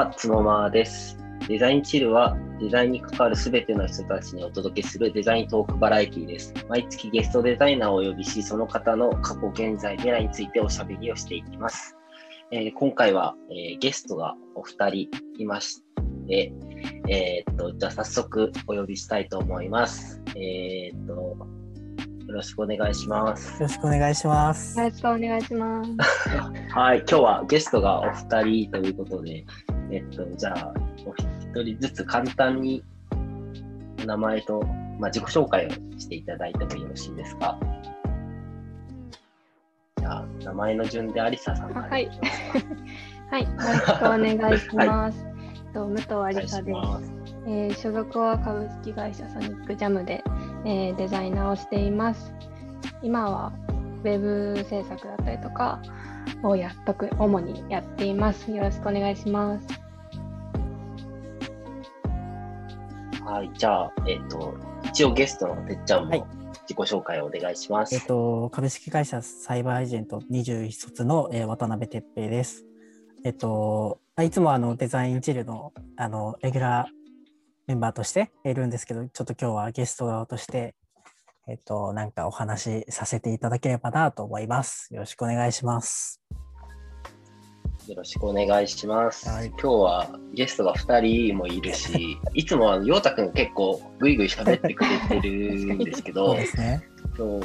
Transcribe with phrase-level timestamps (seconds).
[0.00, 1.18] は、つのまです。
[1.46, 6.54] デザインチルは、デザインに関わるすべての人たちにお届けするデザイントークバラエティです。
[6.70, 11.98] 毎月ゲストデザイナーをお呼びし、その方の過去、現在、未来についておしゃべりをしていきます。
[12.50, 15.82] えー、今回は、えー、ゲストがお二人いまし
[16.26, 16.50] て、
[17.10, 20.22] えー、っと、じゃあ早速お呼びしたいと思います。
[20.34, 23.54] えー、っと、よろしくお願いします。
[23.54, 24.78] よろしくお願いします。
[24.78, 26.28] よろしくお願いします。
[26.70, 29.44] はい、今日はゲストがお二人ということで、
[29.90, 30.72] えっと、じゃあ、
[31.06, 32.82] お一人ずつ簡単に
[34.06, 34.62] 名前と、
[34.98, 37.58] まあ、自己紹介をしていただいてもよろしいですか？
[39.98, 42.08] じゃあ、名前の順でありささんはい。
[43.30, 45.24] はい、よろしくお願いします。
[45.24, 45.30] は
[45.70, 47.12] い、と武藤ありさです。
[47.46, 50.22] えー、所属は株式会社ソニックジャムで、
[50.64, 52.34] えー、デザイナーをしています。
[53.02, 53.52] 今は
[54.02, 55.80] ウェブ制作だったりとか
[56.42, 58.50] をやっとく主にやっています。
[58.50, 59.66] よろしくお願いします。
[63.24, 64.54] はい、じゃあ、えっ、ー、と、
[64.84, 66.26] 一応ゲストのてっちゃんも
[66.62, 67.94] 自己紹介をお願いします。
[67.94, 72.64] はい、えっ、と、株式会社サイバーエージェント21卒の、えー、渡辺哲平です。
[73.24, 77.00] えっ、と、いつもあのデザインチルのあのレギュラー
[77.66, 80.74] メンバーとしているんですけど、ちょっと今日はゲスト側として、
[81.50, 84.94] えっと、なんかお話しさせていただければなと思います。
[84.94, 86.22] よろしくお願いします。
[87.88, 89.28] よろしくお願いします。
[89.28, 96.88] はい、今日はゲストが2人もいるし、 いつもは陽太くん結構ぐいぐい喋ってくれてるんですけど、 そうですね、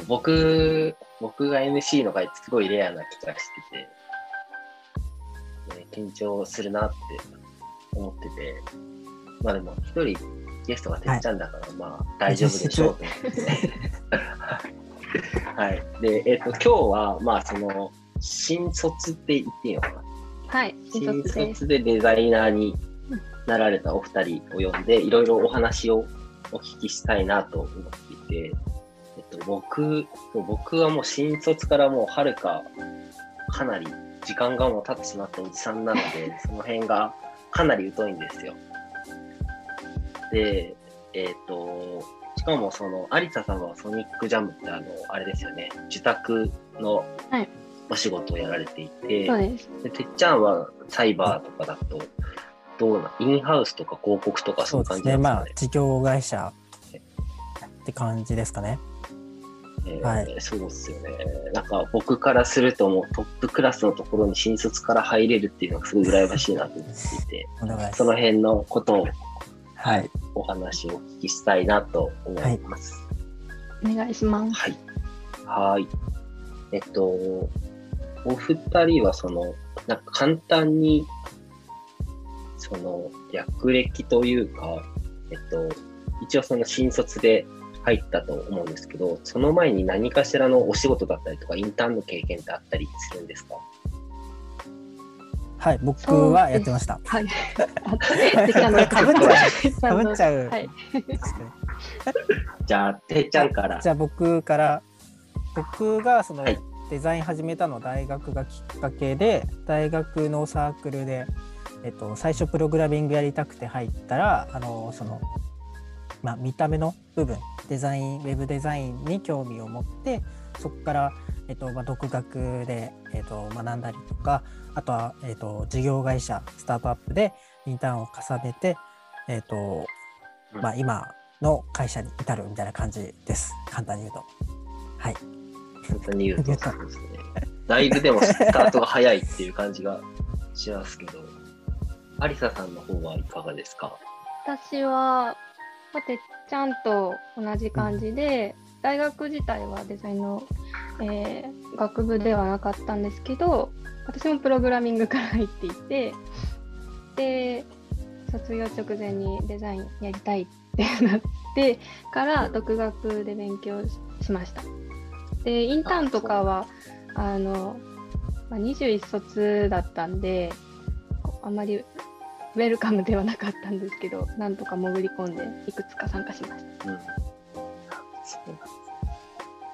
[0.06, 3.40] 僕僕が MC の回すごいレアな気がし
[3.72, 3.78] て
[5.74, 6.94] て、ね、緊張するなって
[7.96, 8.62] 思ってて、
[9.42, 13.70] まあでも、一人ゲストがてっちゃんだから、まあ大丈夫でしょうと思って。
[15.56, 15.82] はい。
[16.00, 17.90] で、えっ、ー、と、今日は、まあその、
[18.20, 20.02] 新卒って言っていいのかな？
[20.48, 20.74] はい。
[20.92, 21.22] 新
[21.54, 22.74] 卒でデザイナーに
[23.46, 26.04] なられたお二人を呼んで、いろいろお話を
[26.52, 27.72] お聞きしたいなと思っ
[28.28, 28.52] ていて、
[29.16, 32.62] えっと、僕、僕はもう新卒からもうはるか、
[33.48, 33.86] かなり
[34.24, 37.14] 時間がもう経ってしまったおじさんなので、その辺が
[37.50, 38.54] かなり疎いんですよ。
[40.32, 40.76] で、
[41.12, 42.04] えっ、ー、と、
[42.36, 47.04] しかもその、有田さんはソニックジャムってあの、あれですよね、受託の
[47.90, 52.02] お仕事をやられていて、はい、でてっちゃんはサイバーとかだと、
[52.78, 55.22] どうな、インハウスとか広告とかそういう感じですかね。
[55.22, 56.52] まあ、事業会社
[57.82, 58.78] って感じですかね。
[59.86, 61.10] えー、はい、そうですよね。
[61.54, 67.46] なんか僕からするともうトップクラスのところに新卒から入れるっていうのがすごい羨ましいなと思っていて、
[67.94, 69.08] その辺のことを
[69.76, 72.94] はい、お話をお聞きしたいなと思います。
[73.82, 74.52] はい、お願いします。
[74.54, 74.76] はい。
[75.44, 75.86] はい。
[76.72, 77.50] えっと、お
[78.36, 79.54] 二人はその、
[79.86, 81.06] なんか簡単に、
[82.58, 84.82] その、略歴というか、
[85.30, 85.68] えっと、
[86.22, 87.46] 一応その新卒で
[87.84, 93.54] 入ったと思うんですけど、その前に何かしらのお仕事だったりとか、インターンの経験ってあったりするんですか？
[95.58, 97.00] はい、僕はやってました。
[97.04, 97.26] はい。
[97.26, 99.80] かぶっちゃう。
[99.80, 100.48] かぶっちゃう。
[100.48, 100.68] はい。
[102.66, 103.80] じゃあ、てっちゃんから。
[103.80, 104.82] じゃあ、僕から。
[105.54, 106.44] 僕がその、
[106.90, 111.26] デザイン始めたの大学がきっかけで、大学のサークルで、
[111.82, 115.20] えっと、最初プログラミングやりたくて入ったら、あの、その、
[116.22, 120.22] まあ、見た目の部分、デザイン、ウェブデザインに興味を持って、
[120.58, 121.12] そこから、
[121.48, 124.42] えっとまあ、独学で、えっと、学んだりとか
[124.76, 127.32] あとは、えっと、事業会社スタートアップで
[127.66, 128.76] インターンを重ねて、
[129.26, 129.86] えっと
[130.52, 131.08] まあ、今
[131.40, 133.52] の会社に至るみたいな感じです。
[133.70, 134.24] 簡単に言うと。
[134.98, 135.14] はい。
[135.88, 137.06] 簡単に言うとそうですね。
[137.66, 140.00] だいぶでもスタートが早いっていう感じが
[140.54, 141.12] しますけど、
[142.20, 143.96] ありささんの方はいかがですか？
[144.46, 145.34] 私は、
[146.06, 146.18] てっ
[146.48, 150.42] ちゃんと同じ感じで、うん、大学自体はデザインの
[151.00, 153.70] えー、学部ではなかったんですけど
[154.06, 156.14] 私もプログラミングから入っていて
[157.16, 157.64] で
[158.30, 161.20] 卒業直前にデザインやりたいってなっ
[161.54, 161.78] て
[162.12, 163.82] から独学で勉強
[164.20, 164.62] しました。
[165.44, 166.66] でインターンとかは
[167.14, 167.76] あの、
[168.50, 170.52] まあ、21卒だったんで
[171.42, 176.90] あまりウェルカムではなかったんですけどなんとか潜り込んでいくつか参加しました。
[176.90, 176.98] うん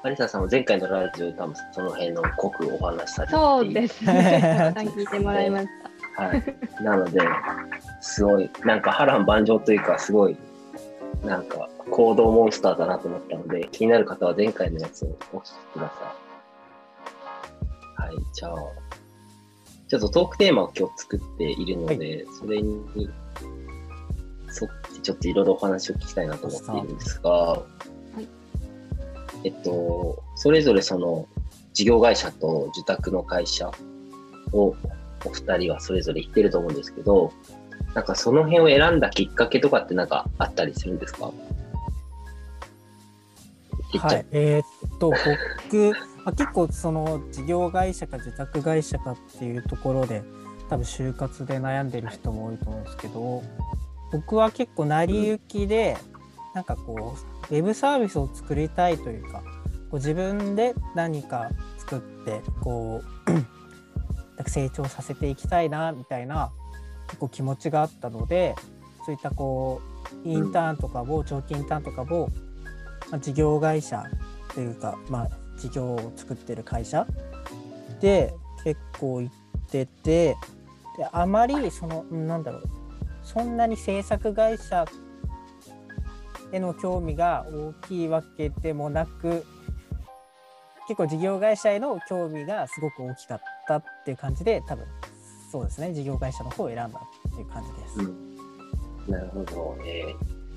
[0.05, 4.75] アリサさんは前回のラジオで多分その辺の濃くお話しされてそうですね。
[4.77, 5.69] 聞いてもらいまし
[6.17, 6.25] た。
[6.25, 6.45] はい。
[6.83, 7.21] なので、
[8.01, 10.37] すごい、なんか波乱万丈というか、すごい、
[11.25, 16.17] なんか行動モンスターだなと思ったので、気になる方は前回のやつをお聞きくださ
[18.01, 18.07] い。
[18.09, 18.55] はい、じゃあ、
[19.87, 23.09] ちょっとトークテーマを今日作っているので、はい、それに
[24.49, 27.61] そっちちょっといろいろお話を聞きたいなと思っているんですが、はい、
[29.44, 31.27] えっと、それぞれその
[31.73, 33.71] 事業会社と受託の会社
[34.53, 34.77] を
[35.25, 37.33] お二人はそれぞれ言ってると思うんですけど、
[37.94, 41.33] なんかその辺を選んだきっかけとかってなんかあったりするんですか？
[43.99, 45.93] はい、えー、っと僕、
[46.25, 50.23] あ、結構その事業会社か受託会社かっていうところで
[50.71, 53.43] 多分就活で悩んでる人も多いと思うんですけど
[54.12, 55.99] 僕は結構成り行きで、
[56.55, 59.43] なんかこうウェブサービスを作りたいというか
[59.91, 66.50] こう自分で何か作ってこう 成長させていきたいなみたいな
[67.06, 68.55] 結構気持ちがあったので
[69.05, 69.81] そういったこ
[70.25, 72.29] うインターンとかを長期インターンとかを、
[73.11, 74.05] まあ、事業会社
[74.55, 75.29] というか、まあ、
[75.59, 77.06] 事業を作ってる会社
[78.00, 78.35] で
[78.65, 80.37] 結構行ってて
[80.97, 82.62] であまりそのなんだろう
[83.23, 84.85] そんなに制作会社
[86.53, 89.45] への興味が大きいわけでもなく
[90.89, 94.85] 結構事業会社への興味がすごく大きかったっていう感じで多分
[95.51, 95.93] そうですね。
[95.93, 97.99] 事業会社の方を選んだっていう感じです。
[98.01, 98.37] うん、
[99.07, 100.15] なるほど、え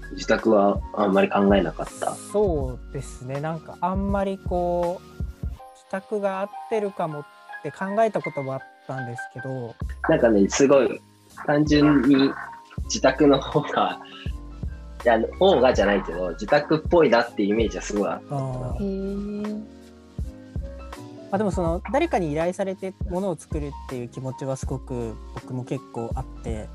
[0.10, 2.16] ー、自宅はあんまり考えなかった。
[2.16, 3.42] そうですね。
[3.42, 7.26] なんかあんまりこう自宅が合ってるかもっ
[7.62, 9.76] て考えたこともあったんですけど。
[10.08, 11.02] なんかねすごい
[11.46, 12.32] 単純に
[12.86, 14.00] 自宅の方が、
[15.06, 18.36] いや、方がじゃないけど、自宅っぽいなっていうイメージはすごいあった。
[21.32, 26.70] あでもその誰かに依頼されてものを作るっていう気持ちはすごく僕も結構あって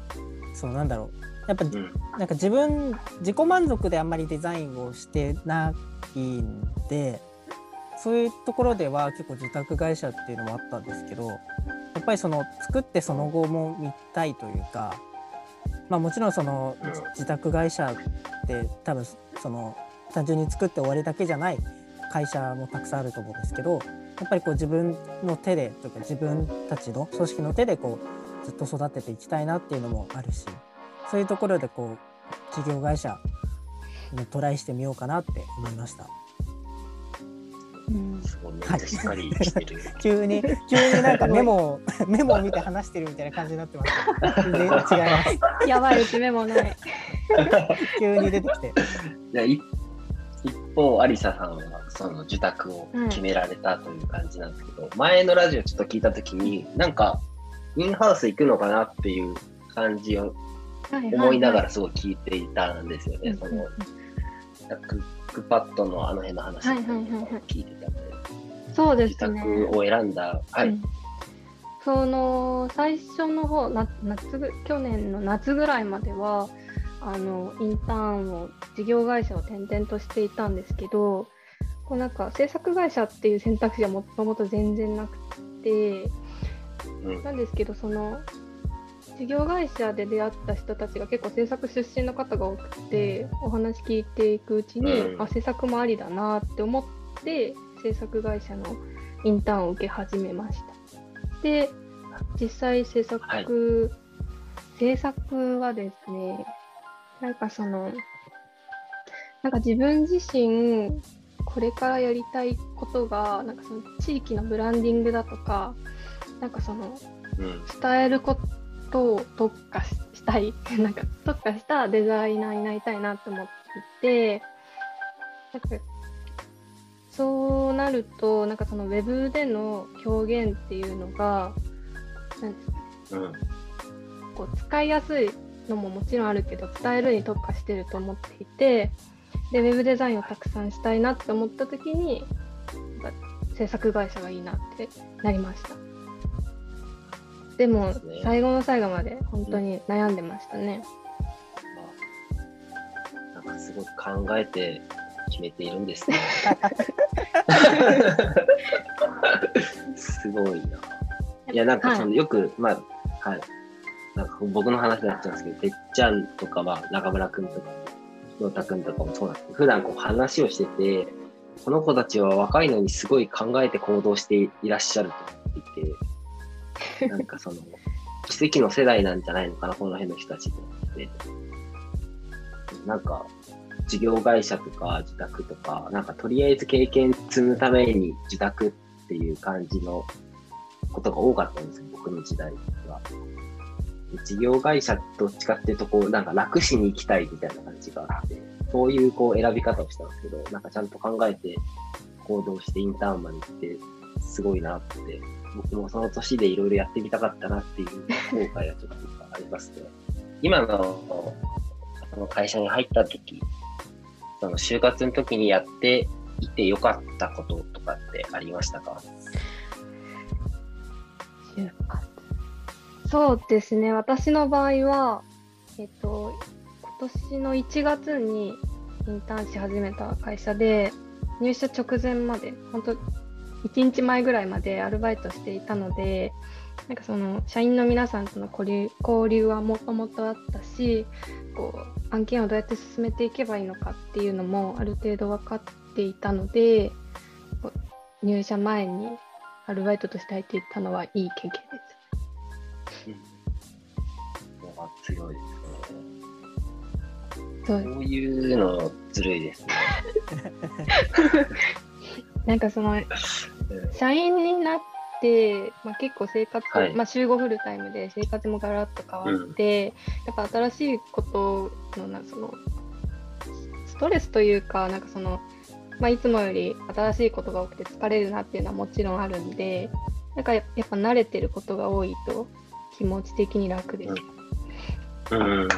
[0.55, 1.31] そのなんだろう。
[1.49, 1.73] やっぱ、うん、
[2.19, 5.73] なんか自分自己満足であんまりデザインをしてな
[6.15, 7.21] いんで
[7.97, 11.37] そういうところでは結構自宅会社っていうのもあったんですけどや
[11.99, 14.95] っぱりその作ってその後も見たいというか
[15.89, 16.77] まあ、もちろんその
[17.15, 19.05] 自宅会社って多分
[19.43, 19.77] その
[20.13, 21.59] 単純に作って終わりだけじゃない
[22.13, 23.79] 会社もたくさんあると思うんですけどや
[24.27, 27.99] っぱりこう自分の手でというか自分たちの組織の手でこ
[28.43, 30.45] うずっと育てていきたいなっていうのもあるし
[31.11, 33.19] そういうところでこう事業会社
[34.13, 36.09] にトライしてみようかなって思いました。
[38.23, 39.81] すごいめっちゃしっかりしてる。
[40.01, 44.43] 急に急になんかメモ メモを見て話してるみたいな感じになってます。
[44.43, 45.39] 全然違います。
[45.69, 46.77] やばいうちメモない。
[47.99, 48.73] 急に出てきて。
[49.33, 49.61] じゃ一
[50.75, 57.21] 方アリサさんはその受託を決められたという感じなんですけど、うん、前のラジオちょっと聞いた時になんか
[57.77, 59.35] インハウス行くのかなっていう
[59.75, 60.35] 感じを
[60.93, 63.35] 思いながらすごい聞いていたんですよね。
[63.35, 63.67] その
[64.77, 66.73] クパッドのあの辺の話を
[67.47, 68.01] 聞いてたんで、
[68.75, 69.43] そうですね。
[69.43, 70.69] 自宅を選んだ、はい。
[70.69, 70.83] うん、
[71.85, 74.27] その最初の方な夏
[74.65, 76.49] 去年の夏ぐらいまでは
[77.01, 81.29] あのインターンを事業会社を転々としていたんですけど
[81.85, 85.17] こうなんか制作会社っていう選択肢はもともと全然なく
[85.63, 86.11] て、
[87.05, 88.21] うん、なんですけどその
[89.21, 98.65] 事業会社で出会った人たちが結構制作出身の方が多くてお話聞いていくうちに、うん、あ制作もありだなって思って制作会社の
[99.25, 101.43] インターンを受け始めました。
[101.43, 101.69] で
[102.41, 103.47] 実際制作、はい、
[104.79, 106.47] 制作はですね
[107.21, 107.93] なんかその
[109.43, 110.99] なんか自分自身
[111.45, 115.75] これからやりたいことがなんかその地域のブランディングだとか
[116.41, 116.97] なんかその
[117.83, 118.60] 伝えること
[118.91, 119.95] と特化し
[120.25, 120.53] たい。
[120.79, 123.47] なんか特化したデザイナーになりたいなと思っ
[124.01, 124.43] ていて。
[125.53, 125.85] なんか
[127.11, 131.53] そうなるとなんかそのウェブでの表現っていうのが
[132.41, 132.61] なんで
[133.07, 133.33] すか、うん、
[134.35, 135.31] こう使いやすい
[135.69, 138.91] のももちろんあるけど伝えるに特化してると思っていて
[139.53, 142.25] でウェブデザインをたくさんしたいなって思った時に
[143.55, 144.89] 制作会社がいいなって
[145.23, 145.90] なりました。
[147.61, 150.83] でも、最後の最後まで本当に悩んでましたね。
[153.35, 154.81] なんかすごく考えて
[155.29, 156.17] 決めているんですね。
[159.95, 160.79] すごいな。
[161.53, 162.81] いや、なんかその、はい、よく、まあ、
[163.29, 163.41] はい。
[164.17, 167.71] なんか僕の話になっちゃうんですけど、てっちゃんとか、まあ、中村君とか、
[168.41, 171.09] 陽太君とかもそうなんですけど、普段こう話をしてて、
[171.63, 175.15] この子たちは若いのにすごい考えて行動していらっしゃると
[175.57, 176.10] 言っていて、
[177.09, 177.57] なんかその、
[178.29, 180.53] 奇跡の世代なんじゃないのかな、この辺の人たちっ
[180.95, 181.09] て。
[182.87, 183.27] なんか、
[183.87, 188.71] 事業会社とか自宅とか、なんかとりあえず経験積むために自宅っ
[189.09, 190.05] ていう感じの
[190.93, 192.53] ことが多かったんですよ、僕の時代
[192.89, 193.01] は。
[194.25, 201.57] 事業会社どっちかっていうと、こう、なんか楽しに行きたいみたいな感じがあって、そういうこう選び方をしたんですけど、なんかちゃんと考えて
[202.25, 203.79] 行動してインターンまで行って、
[204.21, 204.97] すごいなって、
[205.57, 208.97] 僕もその年でいろいろやってみたかったなっていう後悔はちょっと
[209.35, 209.83] ありますね。
[210.43, 211.35] 今の
[212.17, 213.41] の会社に入った時、
[214.41, 216.09] その就活の時にやって
[216.41, 219.01] いてよかったこととかってありましたか？
[221.57, 222.11] 就活。
[223.09, 225.23] そうですね、私の場合は、
[225.79, 226.33] えっと、
[226.83, 228.55] 今年の1月に
[229.09, 230.93] インターンし始めた会社で、
[231.41, 232.97] 入社直前まで、本当、
[233.65, 236.33] 1日前ぐらいまでアルバイトしていたので、
[236.89, 241.07] なんかその社員の皆さんとの交流交流はもともとあったし
[241.57, 245.61] こう案件をどうやって進めていけばいいのかっていうのもある程度分かっ
[245.95, 246.91] ていたので
[248.23, 249.11] 入社前に
[249.67, 251.59] アルバイトとして入っていったのはいい経験で
[253.05, 253.09] す。
[253.09, 253.15] うん、
[255.17, 255.45] 強いです
[255.93, 256.01] ね。
[257.67, 259.69] そういうのずるいですね。
[262.47, 263.01] なんかその
[263.93, 264.81] 社員になっ、
[265.85, 269.93] まあ、結構生活、はい、まあ、週5フルタイムで生活もガラッと変わって、
[270.29, 272.55] うん、やっぱ新しいことのなその
[273.87, 275.43] ストレスというかなんかその、
[276.01, 279.91] まあ、いつもより新しいことが多くて疲れるなっていうのはもちろんあるんで
[280.37, 282.49] なんかやっぱ慣れてることが多いと
[282.97, 284.15] 気持ち的に楽です。
[285.33, 285.69] うん、うん。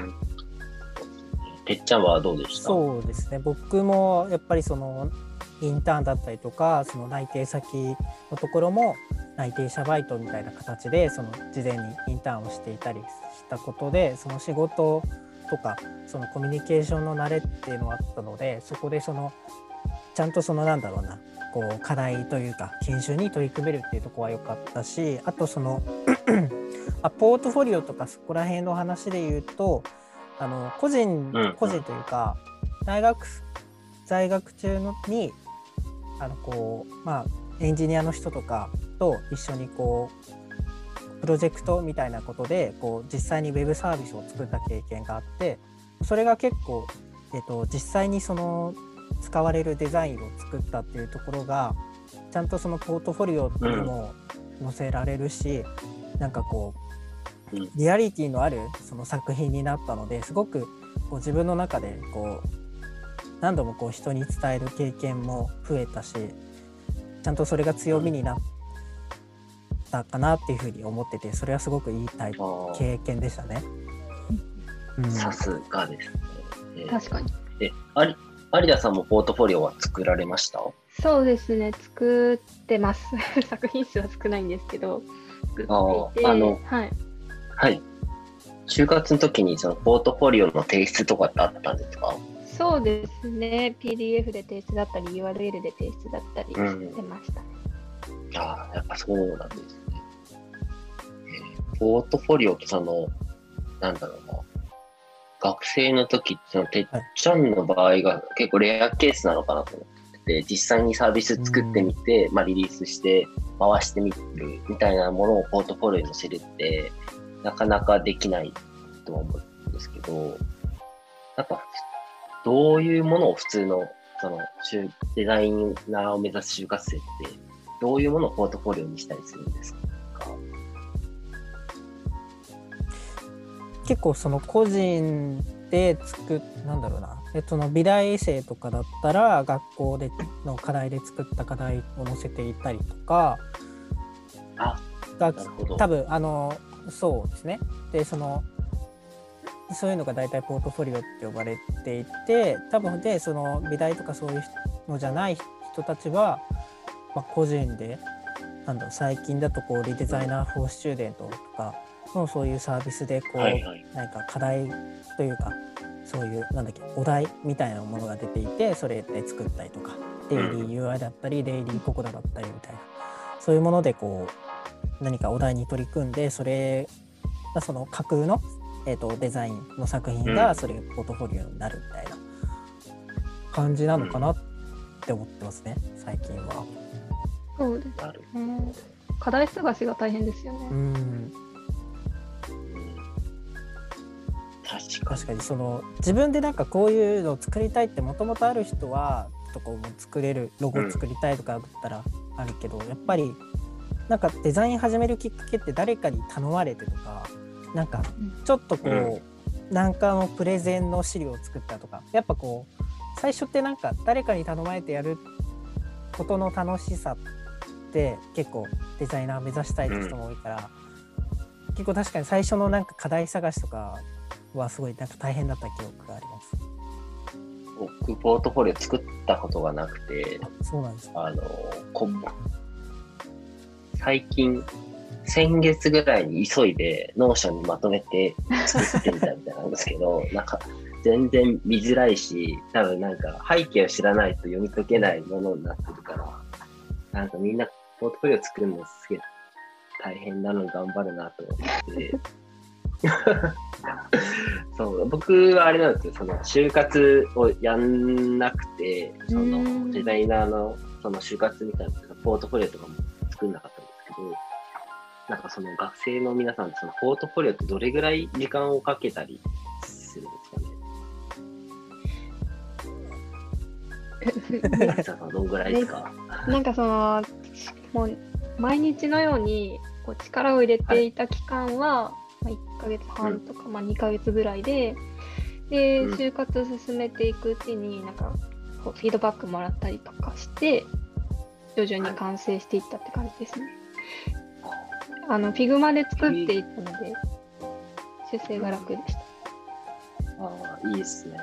[1.64, 2.64] てっちゃんはどうでした？
[2.64, 3.40] そうですね。
[3.40, 5.10] 僕もやっぱりその
[5.62, 7.96] インターンだったりとかその内定先
[8.30, 8.96] のところも
[9.36, 11.78] 内定者バイトみたいな形でその事前に
[12.08, 13.06] インターンをしていたりし
[13.48, 15.02] たことでその仕事
[15.48, 15.76] とか
[16.06, 19.32] そのコミュニケーションの慣れっていうのはあったのでそこでその
[20.14, 21.18] ちゃんとそのなんだろうな
[21.52, 25.82] こう課題というか研修に取り組めるっていうとこは良かったしあとその
[27.02, 29.82] あポートフォリオとかそこら辺の話で言うと
[30.38, 32.36] あの個人個人というか
[32.84, 33.26] 大学
[34.06, 35.32] 在学中のに
[36.22, 37.26] あのこうまあ
[37.58, 40.10] エンジニアの人とかと一緒にこ
[41.18, 45.58] うプロジェクトみたいなことでこう実際にウェブサービスを作った経験があって
[46.02, 46.86] それが結構、
[47.34, 48.74] えーと、実際にその
[49.20, 51.74] 使われるデザインを作ったっていうところが
[52.32, 54.12] ちゃんとそのポートフォリオにも
[54.62, 55.64] 載せられるし、
[56.14, 56.74] うん、なんかこ
[57.52, 60.62] うリアリティのあるその作品になったのですごく
[61.08, 62.61] こう自分の中でこう
[63.42, 66.14] 何度もこう人に伝える経験も増えたし
[67.22, 68.38] ちゃんとそれが強みになっ
[69.90, 72.32] たかなっていうふうに思っててそれはすごくいい体
[72.78, 73.62] 経験でしたね。
[75.10, 76.20] さすがですね。
[76.76, 77.32] えー、確かに。
[77.60, 78.16] え、あり
[78.54, 80.60] 有田さんもポートフォリオは作られました？
[81.00, 83.04] そうですね、作ってます。
[83.48, 85.02] 作品数は少ないんですけど、
[85.56, 85.66] 作っ
[86.14, 86.28] ていて。
[86.28, 86.90] あの、はい。
[87.56, 87.82] はい。
[88.66, 92.14] 就活の時にそのポートフォリオの提出とかってあったんですか？
[92.56, 97.46] そうですね、PDF で提出だったり、URL で提出だったりしてましたね。
[98.30, 100.02] うん、ああ、やっぱそうなんですね。
[101.26, 103.08] えー、ポートフォリオってその、
[103.80, 104.40] なんだろうな、
[105.40, 113.26] 学生の時っての、てっちゃんの場合が結構レアケースなのかなと思ってて、実際にサービス作ってみて、うん、まあ、リリースして
[113.58, 114.16] 回してみる
[114.68, 116.92] みたいなものをポートフォリオに載せるって、
[117.42, 118.52] なかなかできない
[119.06, 120.38] と思うんですけど、
[121.36, 121.62] やっぱ
[122.44, 123.88] どういうものを普通の
[124.20, 124.38] その
[125.16, 125.50] デザイ
[125.88, 127.06] ナーを目指す就活生って、
[127.80, 129.80] どういうものをポートフォリオにしたりするんですか？
[133.86, 140.10] 結構その個人で作なんだろうなえその美大生とかだったら学校で
[140.44, 143.38] の課題で作った課題を載せていたりとか
[144.56, 144.78] あ
[145.18, 145.32] が
[145.78, 146.56] 多分あの
[146.88, 147.58] そうですね。
[147.90, 148.44] でその
[149.74, 154.44] そういうのが大体ポートフォリオって呼ばれていて多分でその美大とかそういう
[154.88, 155.36] のじゃない
[155.72, 156.40] 人たちは、
[157.14, 157.98] まあ、個人で
[158.66, 161.74] なんだ最近だとこう ReDesigner for Student とか
[162.14, 164.70] のそういうサービスでこう、はいはい、なんか課題
[165.16, 165.50] というか
[166.04, 169.92] そういうなんだっけお題みたいなものが出ていてそれで作ったりとか
[170.28, 172.78] デイリー UI だったりデイリーココダだったりみたいな。
[173.42, 174.28] そういうものでこ
[175.00, 176.86] う何かお題に取り組んでそれ
[177.56, 178.40] がその架空の
[178.86, 182.16] えーと、デザインの作品がそれがポートフォリオになるみたいな
[183.52, 184.36] 感じなのかなっ
[185.00, 186.64] て思ってますね、最近は。
[187.58, 188.72] そうです、ね、
[189.20, 190.68] 課題探しが大変ですよね。
[190.70, 191.32] うん
[195.04, 202.02] 確かにその自分でなんかこういうのを作りたいってもともとある人はとこも作れるロゴ作りたいとかだったら
[202.38, 203.34] あるけど、やっぱり
[204.08, 207.28] なんかデザイン始めるきっかけって誰かに頼まれてとか
[207.74, 208.02] なんか
[208.44, 212.84] ちょっとこう、うん、なんかのプレゼンの資料を作ったとかやっぱこう
[213.20, 215.18] 最初ってなんか誰かに頼まれてやる
[216.16, 218.66] ことの楽しさって結構
[218.98, 220.70] デザイナー目指したいって人も多いから、
[221.68, 223.94] うん、結構確かに最初のなんか課題探しとか
[224.54, 226.72] はすごいなんか大変だった記憶があります。
[227.78, 231.42] 僕、ポートフォリオ作ったことがなくて、そうなんですあの、
[231.92, 232.08] こ
[233.94, 234.62] 最近、
[235.32, 238.36] 先月ぐらいに急いで Notion にまとめて
[238.66, 240.58] 作ってみたみたいなんですけど、 なんか
[241.02, 247.66] 全然見づらいし、多分なんか背景を知らないと読み解けないものになってるから、なんかみんな
[247.98, 249.20] ポートフォリオ作るのすげえ
[250.04, 252.18] 大変なのに頑張るなと思って。
[254.76, 255.08] そう。
[255.08, 262.96] 僕はあれなんですよ、その就活をやんなくて、そのデザイナーのその就活みたいなポートフォリオとかも
[263.30, 264.51] 作んなかったんですけど、
[265.28, 269.40] なんかその学生の皆さん、そのポートフォリオってどれぐらい時間をかけたり
[269.84, 270.66] するんですかね？
[275.32, 276.12] どんぐらいですか
[276.46, 277.22] なんかその、
[277.92, 278.16] もう
[278.58, 282.12] 毎日のようにこう力を入れていた期間は、
[282.42, 284.94] はいまあ、1ヶ月半とか、まあ、2ヶ月ぐらいで
[285.70, 288.34] で就活進めていくうちになんか
[288.84, 290.84] こうフィードバックもらったりとかして
[291.76, 293.66] 徐々に完成していったって感じですね。
[295.32, 297.14] あの Figma で作っていったので
[298.30, 299.20] 修正が楽でした。
[300.38, 301.38] ああいいですね。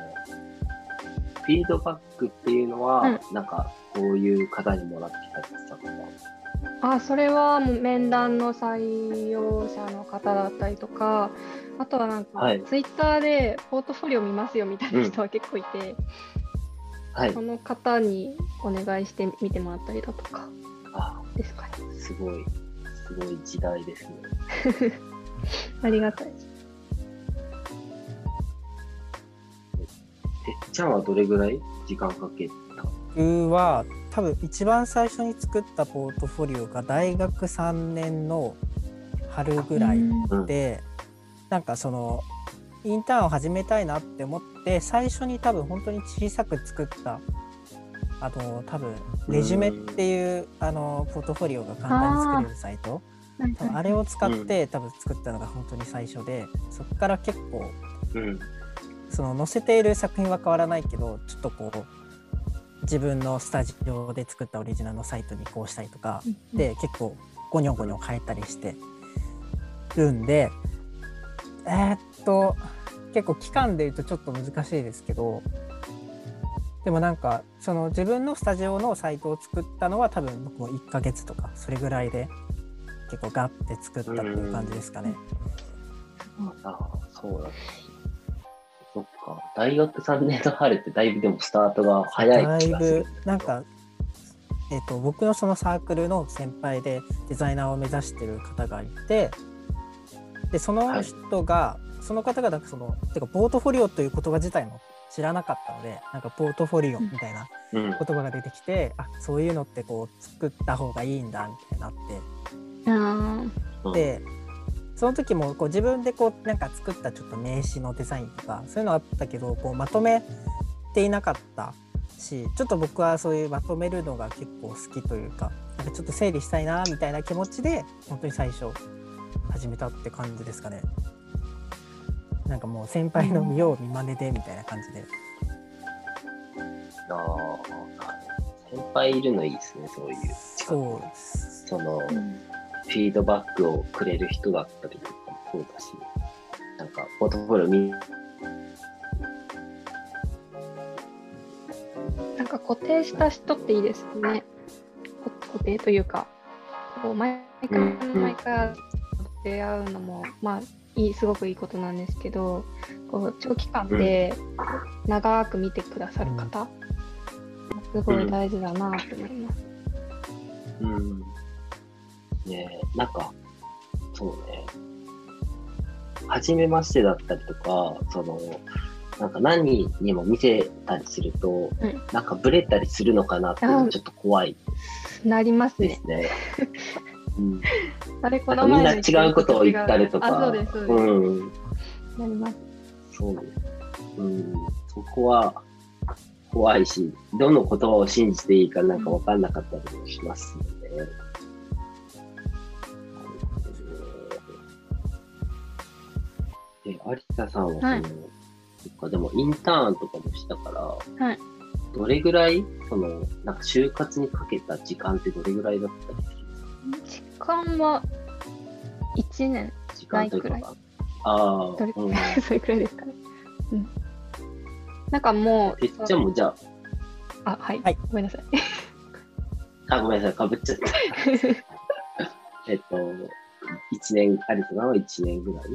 [1.43, 5.91] フィードバックっていうのは、うん、なんかどういう方にもらってきたりしたとか。
[6.81, 11.31] あそれはもう面談の採用者の方だったりとか
[11.77, 15.95] あとはなんか、はい、ツイッターでポートフォリオ見ますよみたいな人は結構いて、うん
[17.13, 20.49] はい、その方にお願いして見てもらったりだとか
[21.35, 21.71] ですかね。
[21.97, 22.45] すごい、
[23.09, 24.11] すごい時代ですね。
[25.81, 26.27] ありがたい。
[26.27, 26.35] てっ
[30.71, 32.53] ちゃんはどれぐらい時間かけた？
[33.15, 38.55] 僕は多分一番最初に作ったポートフォリオが大学3年の
[39.31, 39.99] 春ぐらい
[40.45, 40.83] で、
[41.49, 42.21] なんかその
[42.83, 47.19] インターンを始めたいなって思って最初に多分本当に小さく作った
[48.21, 48.93] あの多分
[49.27, 53.01] レジュメっていうあのポートフォリオが簡単に作れるサイト。
[53.73, 57.71] あれを使って多分作ったのが本当に最初でそこから結構、
[59.09, 61.85] その載せている作品は変わらないけどちょっとこう
[62.81, 66.21] 自分のスタジオで作ったオリジナルのサイトにこうしたりとか、
[66.53, 67.15] で結構
[67.51, 68.75] ゴニョゴニョ変えたりして
[69.95, 70.51] るんで
[71.65, 72.55] えー、っと
[73.13, 75.41] 結構期間で言うとちょっと難しいですけど
[76.89, 82.27] でもなんかその自分のスタジオのサイトを作ったのは多分僕も1ヶ月とかそれぐらいで
[83.11, 85.13] 結構ガッて作ったっていう感じですかね。
[86.63, 87.49] ああそうだ
[88.91, 89.39] そっか。
[89.55, 92.91] 大学3年の春ってだいぶでもスタートが早い気がする。
[92.93, 93.63] だいぶ、なんか、
[94.71, 99.29] えーと、僕のそのサークルの先輩でデザイナーを目指してる方がいて
[100.51, 111.93] でその人が、はい、その方がそのてかポートフォリオという言葉自体も知らなかったのでなんかポートフォリオみたいな言葉が出てきて、うん、あそういうのってこう作った方がいいんだみたいになっ
[113.93, 113.93] て。
[113.93, 114.21] で
[114.95, 120.21] その時もこう自分でこうなんか作ったちょっと名刺のデザインとかそういうのあったけどこうまとめ
[120.93, 121.73] ていなかった
[122.17, 128.65] しちょっと僕はそういうまとめるのが結構好きというかなんかちょっと整理したいなみたいな気持ちで本当に最初
[129.49, 130.81] 始めたって感じですかね。
[132.49, 135.05] なんかもう先輩の見よう見まねでみたいな感じで。
[137.09, 137.59] ああ、
[138.69, 140.17] 先輩いるのいいですね、そういう。
[140.35, 141.67] そうです。
[141.67, 142.39] その、うん
[142.89, 145.93] フィードバックをくれる人だったりとかもそうだし、
[146.79, 147.91] なんか、ポートフォリオ見
[152.35, 154.43] なんか固定した人っていいですね。
[155.53, 156.25] 固定というか、
[157.03, 158.73] こう毎回毎回
[159.43, 160.61] 出会うのも、まあ
[160.99, 162.65] いいすごくいいことなんですけど
[163.09, 164.33] こう長期間で
[165.07, 169.63] 長く見てくださる方、うん、すごい大事だなと思います。
[170.81, 171.23] うん
[172.45, 173.31] ね、なんか、
[174.13, 174.65] そうね、
[176.27, 178.39] 初めましてだったりとか、その、
[179.19, 184.55] なんか何にも見せたりすると、うん、なんかブレたりするのかなっていうのちょっと怖い
[185.25, 185.89] なりますね。
[185.89, 186.29] ですね。
[187.37, 187.61] うん、
[188.21, 190.29] あれこのみんな違うことを言ったりとか。
[190.29, 190.91] そうです、そうです。
[190.93, 191.51] うん、
[192.17, 192.57] なります。
[193.11, 193.45] そうです。
[194.17, 194.53] うん、
[194.87, 195.53] そこは
[196.51, 200.97] 怖いし、どの言葉を信じていいかなんか分かんなかったりもしますので、ね。
[206.83, 206.99] で、有
[207.35, 208.03] 田さんはその、はい、っ
[208.99, 211.39] か、でもインターンとかもしたから、はい、
[211.93, 213.07] どれぐらい、その、
[213.43, 217.28] なんか就活にかけた時間ってどれぐらいだったりするんですか？
[217.39, 218.03] 間は
[219.17, 220.75] 1年時間というか、
[221.23, 221.93] ああ、どれ？
[221.93, 223.13] くらい、うん、 それくらいですかね。
[223.71, 223.89] うん。
[225.11, 225.77] なんかもう。
[225.81, 226.45] てっちゃんもじゃ
[227.45, 227.51] あ。
[227.51, 227.81] あ、はい。
[227.81, 228.43] はい、ごめんなさい。
[229.89, 230.85] あ、ごめんなさい、かぶっちゃった。
[232.71, 235.65] えっと、1年、有田さんは1年ぐらい？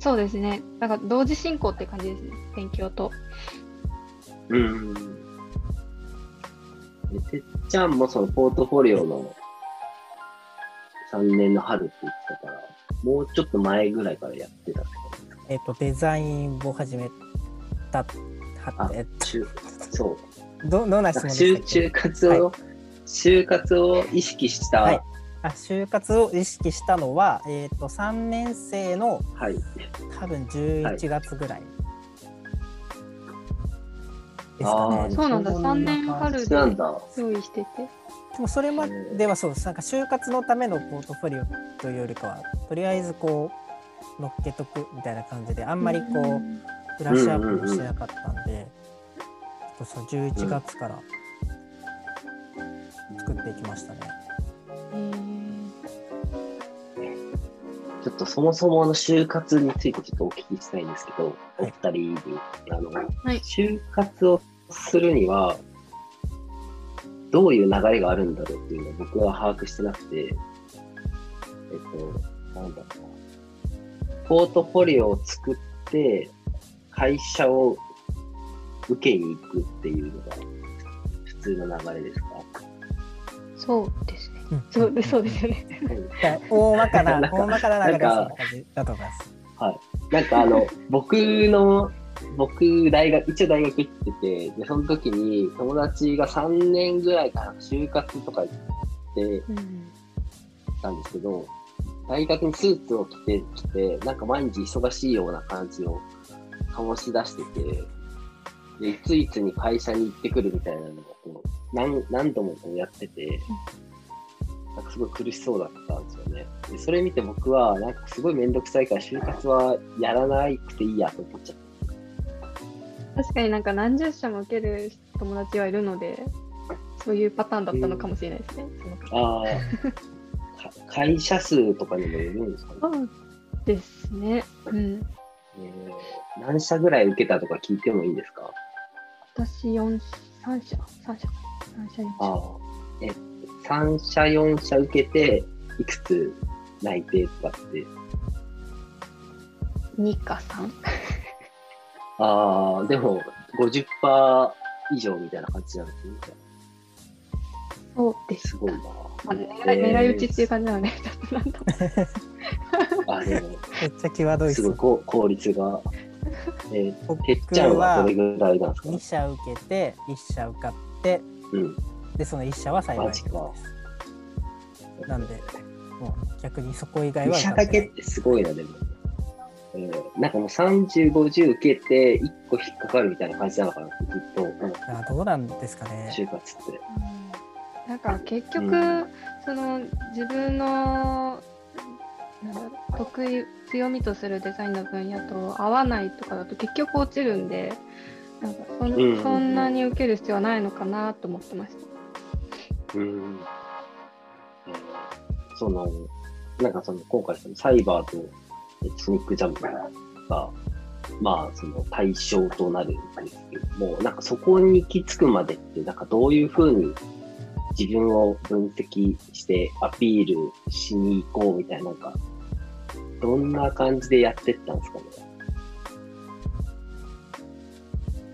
[0.00, 0.62] そうですね。
[0.80, 3.10] なんか同時進行って感じですね、勉強と。
[4.48, 4.94] うん。
[7.30, 9.34] てっちゃんもそのポートフォリオの
[11.12, 12.62] 3年の春って言ってたから、
[13.02, 14.82] もうちょっと前ぐらいからやってた
[15.48, 17.08] えっ、と、デザインを始め
[17.92, 19.06] た、はえ
[19.90, 20.16] そう。
[20.68, 22.40] どどんな質問ですか就活を、はい、
[23.06, 25.00] 就活を意識した、はい、
[25.42, 29.56] あ就活を意識したのは、えーと、3年生の、はい、
[30.18, 31.62] 多分11月ぐらい
[34.66, 35.14] ですかね。
[35.14, 36.56] そうなんだ、3年春で
[37.16, 37.66] 用意してて。
[38.36, 39.66] でもそれまではそうです。
[39.66, 41.44] なんか就活のためのポートフォリオ
[41.80, 43.50] というよりかは、とりあえずこ
[44.18, 46.12] う、乗っけとくみたいな感じで、あんまりこう、
[46.98, 48.66] ブラッシュアップもしてなかったんで、
[49.84, 50.98] その11月から
[53.18, 54.00] 作っていきましたね。
[58.02, 62.18] ちょっとそもそもの就活についてちょっとお聞きしたいんですけど、お二人に、
[62.70, 63.02] あの、は
[63.32, 65.56] い、就活をするには、
[67.30, 70.34] どういう流れがあるんだろうっていうのを僕は把握してなくて、えっ
[72.54, 73.00] と、なんだろう
[74.10, 74.28] な。
[74.28, 75.56] ポートフォリオを作っ
[75.90, 76.30] て、
[76.90, 77.76] 会社を
[78.88, 80.36] 受けに行くっていうのが
[81.24, 82.26] 普通の流れですか？
[83.56, 84.36] そうですね。
[84.70, 85.66] そうでそうですよね。
[86.48, 89.34] 大まかな、 大まかな流れだと思います。
[89.58, 90.14] はい。
[90.14, 91.90] なんかあの、僕の、
[92.36, 98.54] 僕、大学、一応大学行ってて、で、その時に友達が3年ぐらいから就活とか行っ
[99.14, 99.42] て
[100.82, 101.46] たんですけど、
[102.08, 106.00] 大学にスーツを着てきて、なんか毎日忙しいような感じを
[106.72, 107.84] 醸し出してて、
[108.80, 110.92] で、いついつに会社に行ってくるみたいなのを
[111.24, 113.40] こう何何度もこうやってて、
[114.76, 116.46] なんかすごい苦しそうだったんですよね。
[116.70, 121.65] で、それ見て僕は、なんかすごいめんどくさいから、就活はやらなくていいやと思っちゃった。
[123.16, 126.22] 確かになんか何十社も受ける友達はいるので、
[127.04, 128.64] そういうパターンだったのかもしれないですね。
[129.12, 129.46] うん、ああ。
[130.88, 132.78] 会社数とかにもよるんですかね。
[132.82, 133.08] そう
[133.64, 134.44] ですね。
[134.66, 135.02] うん。
[135.58, 138.50] えー、何社ぐらい受けたとか聞いてもいいですか？
[139.34, 139.98] 私4、
[140.44, 141.34] 3社 ?3 社か。
[141.78, 142.04] 3社4社。
[142.20, 142.42] ああ。
[143.02, 143.06] え、
[143.68, 145.44] 3社4社受けて、
[145.78, 146.34] いくつ
[146.82, 147.86] 内定とかって
[149.98, 150.70] ？2か 3?
[152.18, 153.20] ああ、でも
[153.60, 153.86] 50%
[154.92, 156.14] 以上みたいな感じなんですね。
[157.96, 158.78] そうですすごいな。
[158.78, 158.88] ま
[159.28, 160.92] あ、狙い狙い撃ちっていう感じなのね。
[163.08, 163.54] あでもめ
[163.86, 165.80] っちゃ際どいすごい効率が。
[166.72, 171.20] えー、てっちゃんはどれぐらいなんですか ?2 社受けて、1社受かって、
[171.52, 171.76] うん、
[172.16, 173.24] で、その1社は幸いです。
[175.06, 175.34] なんで、
[176.00, 177.36] もう逆にそこ以外は。
[177.36, 178.70] 2社だけってすごいな、でも。
[179.76, 184.42] えー、なんかもう30、50受けて、1個引っかかるみたいな感じなのかなってずっと。
[184.42, 186.12] うん、あどうなんですかね。
[186.16, 186.80] 就活って。
[187.88, 189.06] なんか結局、うん、
[189.44, 191.40] その自分の
[192.96, 197.72] 得意強みとするデザインの分野と合わないとかだと結局落ちるんで
[198.40, 201.74] なんかそ,、んそんなに受ける必要はないのかなと思ってまし
[202.92, 202.98] た。
[202.98, 203.40] うん、
[205.58, 205.88] その
[206.60, 208.24] なんかその今回そのサイバーと
[208.86, 210.50] エスニックジャンプが
[211.20, 212.92] まあその対象となるん
[213.24, 216.94] ですけどもなんかそこに行き着くまでってなんかどういうふうに
[217.78, 222.14] 自分を分析してアピールしに行こうみたいな、なんか、
[223.20, 225.04] どんな感じでやってったんですかね？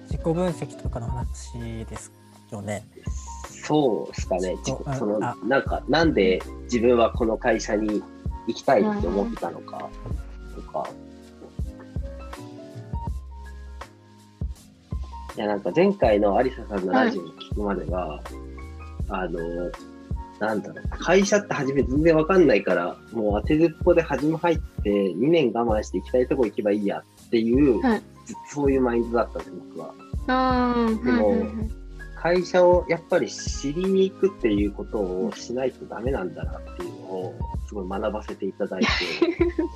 [0.05, 2.13] 自己分析とかの話です
[2.53, 2.87] よね。
[3.49, 4.57] そうですかね。
[4.97, 8.01] そのなんか、なんで自分はこの会社に
[8.47, 9.89] 行きたいって思ってたのかと
[10.73, 10.89] か。
[15.37, 18.53] いや、なんか前回のありささんのラジオを聞くまでは、はい
[19.13, 19.71] あの、
[20.39, 28.03] なんだろう、会社って初め全然わかんないから、もう当てずっぽで初め入って、2年我慢して行きたいとこ行けばいいやっていう、はい、
[28.49, 29.95] そういうマインドだったんです、僕は。
[31.05, 31.47] でも、
[32.17, 37.35] 会社をやっぱり知りに行くっていうことをしないとダメなんだなっていうのを、
[37.69, 38.89] すごい学ばせていただいて。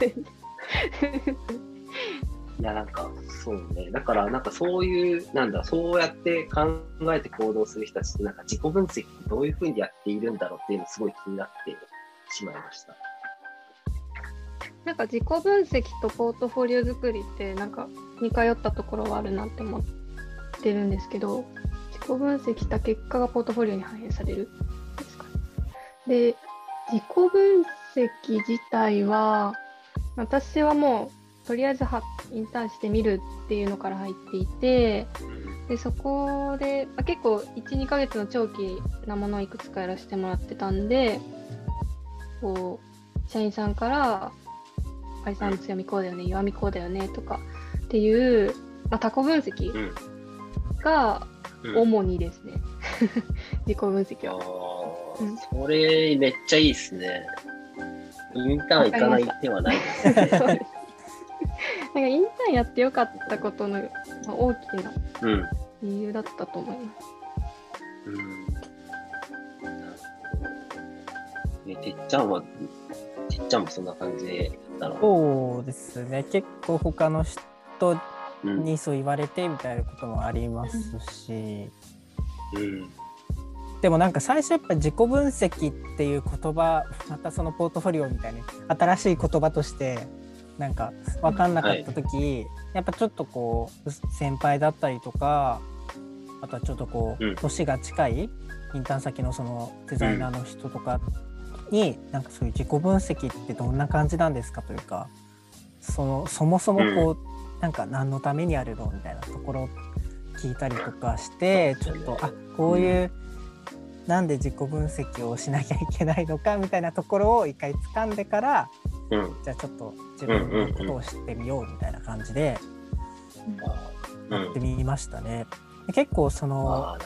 [2.59, 3.11] いや、なんか、
[3.45, 3.91] そうね。
[3.91, 6.81] だから、なんかそういう、なんだ、そうやって考
[7.13, 11.77] えて行動する人たちって、なんか自己分析どういうふうにやっているんだろうっていうのすごい気になって
[12.31, 12.97] しまいました。
[14.87, 17.89] なんか自己分析とポートフォリオ作りってなんか
[18.23, 19.83] 似通ったところはあるなって思っ
[20.63, 21.45] てるんですけど
[21.89, 24.49] 自己分析した結果がポートフォリオに反映される
[24.97, 25.31] ですかね。
[26.07, 26.37] で
[26.93, 27.63] 自己分
[27.97, 29.55] 析自体は
[30.17, 31.11] 私はも
[31.45, 31.85] うとりあえず
[32.33, 35.07] インターンしてみるっていうのから入っていて
[35.69, 41.21] でそこで、まあ、結構12ヶ月の長期なものをいくつかやらせてもらってたんで
[42.41, 44.33] こう社員さんから
[45.25, 47.41] 「ありさんの強みこうだよね弱みこうだよね」とか
[47.85, 48.55] っていう、
[48.91, 49.73] まあ、タコ分析
[50.83, 51.27] が
[51.75, 52.53] 主にですね、
[53.67, 54.37] 自己分析は。
[55.19, 57.27] うん、それめっちゃいいですね。
[58.37, 60.67] インターン行かない手はないですね。
[61.95, 63.89] なんかインターンやってよかったことの、ま
[64.33, 64.93] あ、大きな
[65.83, 67.07] 理由だったと思います。
[68.07, 68.47] うん。
[71.69, 72.43] え、てっちゃんは、
[73.29, 76.23] てっちゃんもそんな感じでだろうそうですね。
[76.25, 78.01] 結構他の人
[78.45, 81.69] にそう言われてみたいなこともありますし。
[82.55, 82.89] うん。
[83.87, 90.09] でもなんか最初やっぱ自己分析っていう言葉またそのポートフォリオみたいに新しい言葉として
[90.59, 95.61] なんか分かんなかった時、はい、やっぱちょっとこう先輩だったりとか
[96.43, 98.29] あとはちょっとこう年が近い
[98.75, 101.01] インターン先のそのデザイナーの人とか
[101.71, 105.07] になんかそういう自己分析ってどんな感じなんですかというか
[105.81, 109.69] そのそもそもこう、うん、なんか何のためにあるのみたいなところを
[110.43, 113.26] 聞いたりとかしてちょっとあこういう、うん、
[114.07, 118.71] なんで自己分析をしなきゃいけないのかみたいなところを一回掴んでから、
[119.11, 122.59] うん、じゃあちょっと自分のことを知ってみようみたいな感じで
[124.31, 125.47] やってみましたね。
[125.93, 126.97] 結構その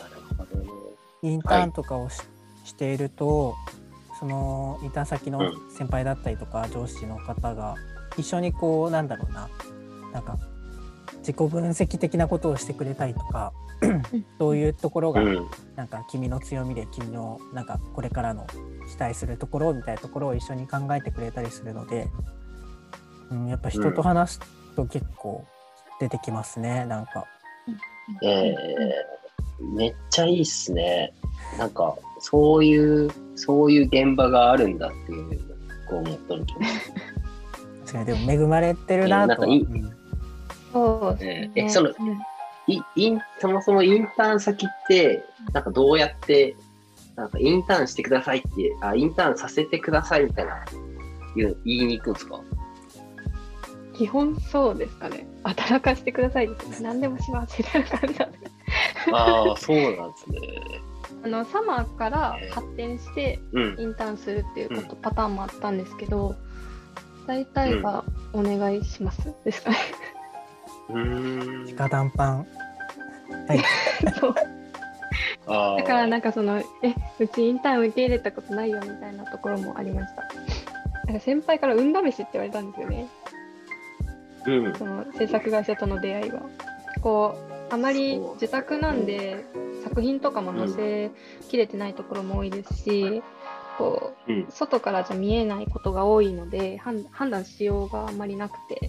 [1.23, 2.25] インターンとかをしは
[2.65, 3.55] い、していると
[4.19, 7.75] そのインターン先の先輩だったりとか上司の方が
[8.17, 9.49] 一緒にこうなんだろうな。
[10.13, 10.39] なんか
[11.19, 13.53] 自己分析的なことをしてくれたりとか
[14.39, 15.23] どういうところが
[15.77, 18.47] なんか君の強みで君のなんかこれからの
[18.91, 22.09] 期待するところみたいなところを一緒に考えてくれたりするので、
[23.31, 24.41] うん、やっぱ人と話す
[24.77, 25.45] と結構
[26.01, 27.25] 出てきますねなんか。
[28.23, 31.13] えー、めっちゃいいっすね。
[31.59, 35.41] なんかそういうそういう現場があるんだっていう
[35.89, 36.61] こう思っとるけど
[37.87, 39.91] 確かにでも恵まれてるなと、えー、
[40.73, 41.91] そうね、えその、
[42.67, 46.57] いインそもそもインターン先ってなんかどうやって
[47.17, 48.49] なんかインターンしてくださいって
[48.81, 50.65] あインターンさせてくださいみたいな
[51.37, 52.41] 言言いに行くんですか？
[53.95, 55.27] 基本そうですかね。
[55.45, 58.39] 働かせてくださいです何でもしますみたいな感じなんで。
[59.13, 60.39] ああそうなんですね。
[61.23, 66.35] あのサマーから発展してインターンするっていうこと、うん、パターンもあったんですけど
[67.27, 69.77] 大体はお願いします、ですかね。
[70.91, 72.47] 直談判。
[73.49, 73.61] はい。
[74.19, 74.35] そう
[75.47, 80.23] だからなんかそのえうちインターン受け入れたことないよみたいなところもありました。
[81.07, 83.09] なんか先輩から運試しって言われたんですよね。
[84.47, 86.43] うん、その制作会社との出会いは。
[87.03, 87.35] こ
[87.71, 89.45] うあまり自宅なんで
[89.83, 91.11] 作品とかも載せ
[91.49, 93.23] きれてないところも多いですし、
[93.77, 98.89] こう、うん、外からじゃ見えないことが多いので判断しようがあんまりなくて。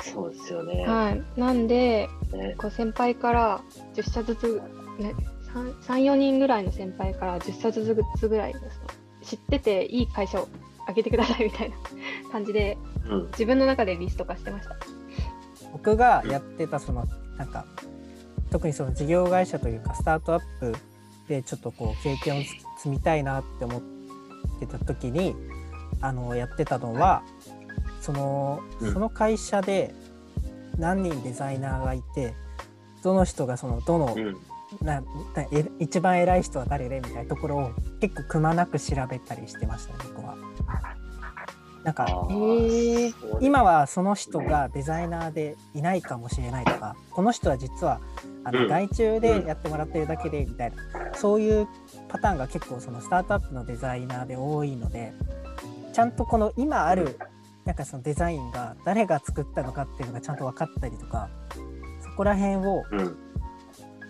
[0.00, 0.86] そうですよね。
[0.86, 1.40] はい。
[1.40, 3.60] なんで、ね、こう先輩から
[3.94, 4.62] 10社ずつ、
[4.98, 5.14] ね、
[5.54, 8.58] 3、4人ぐらいの先輩から10社ずつぐらいで
[9.22, 10.48] す知ってていい会社を
[10.86, 11.76] 開けてくださいみたいな
[12.30, 12.76] 感じで、
[13.08, 14.76] うん、自分の中でリスト化してました。
[15.72, 17.66] 僕がやってたそのなんか
[18.50, 20.74] 特にその事業会社というかスタートアップ
[21.28, 22.42] でちょっとこう経験を
[22.78, 23.82] 積みたいなって思っ
[24.60, 25.34] てた時に
[26.00, 27.24] あのやってたのは
[28.00, 29.94] そのその会社で
[30.78, 32.34] 何人デザイナーがいて
[33.02, 34.16] どの人がそのどの、
[34.82, 35.02] な
[35.78, 40.36] 一番偉い人は誰でみたいなところを結構くまなく調べたりしてましたね僕は。
[41.84, 48.00] なんか、えー、今はその人がデザイナーでいないかもしれないとかこの人は実は
[48.42, 50.76] あの外注でやってもらってるだけでみたいな、
[51.14, 51.68] そういう
[52.08, 55.12] パターンが結構そのスタートアップのデザイナーで多いので
[55.92, 57.18] ちゃんとこの今ある
[57.64, 61.30] なんかそのデザインが誰が作ったのかっていうのがちゃんと分かったりとか
[62.02, 63.16] そこら辺を、うん、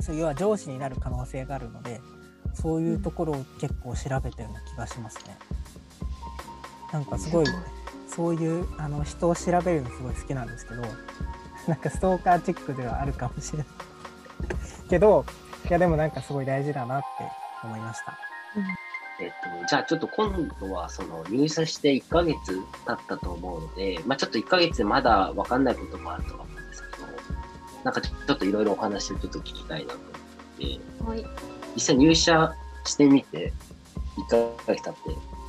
[0.00, 2.00] そう要は上司になる可能性があるので
[2.52, 5.36] そういうところを結構調べたような気がしますね。
[6.92, 7.46] なんかすごい
[8.08, 10.82] そういうあの人を調べるのすごい好きなんですけど
[11.66, 13.66] なんかストーカーチックではあるかもしれない
[14.88, 15.24] けど
[15.68, 17.06] いやでもなんかすごい大事だなって
[17.64, 18.16] 思いました。
[19.20, 22.36] えっと、じゃあちょっと今度はその入社して1ヶ月
[22.86, 27.06] 経ったと思うので、まあ、ちょっと1ヶ月でまだ分かんないこともあるとは思うんですけど、
[27.84, 30.10] なんかちょっといろいろお話をちょっと聞きたいなと思っ
[30.58, 30.64] て、
[31.04, 31.26] はい、
[31.76, 33.52] 実際入社してみて、
[34.16, 34.98] 1ヶ月経って、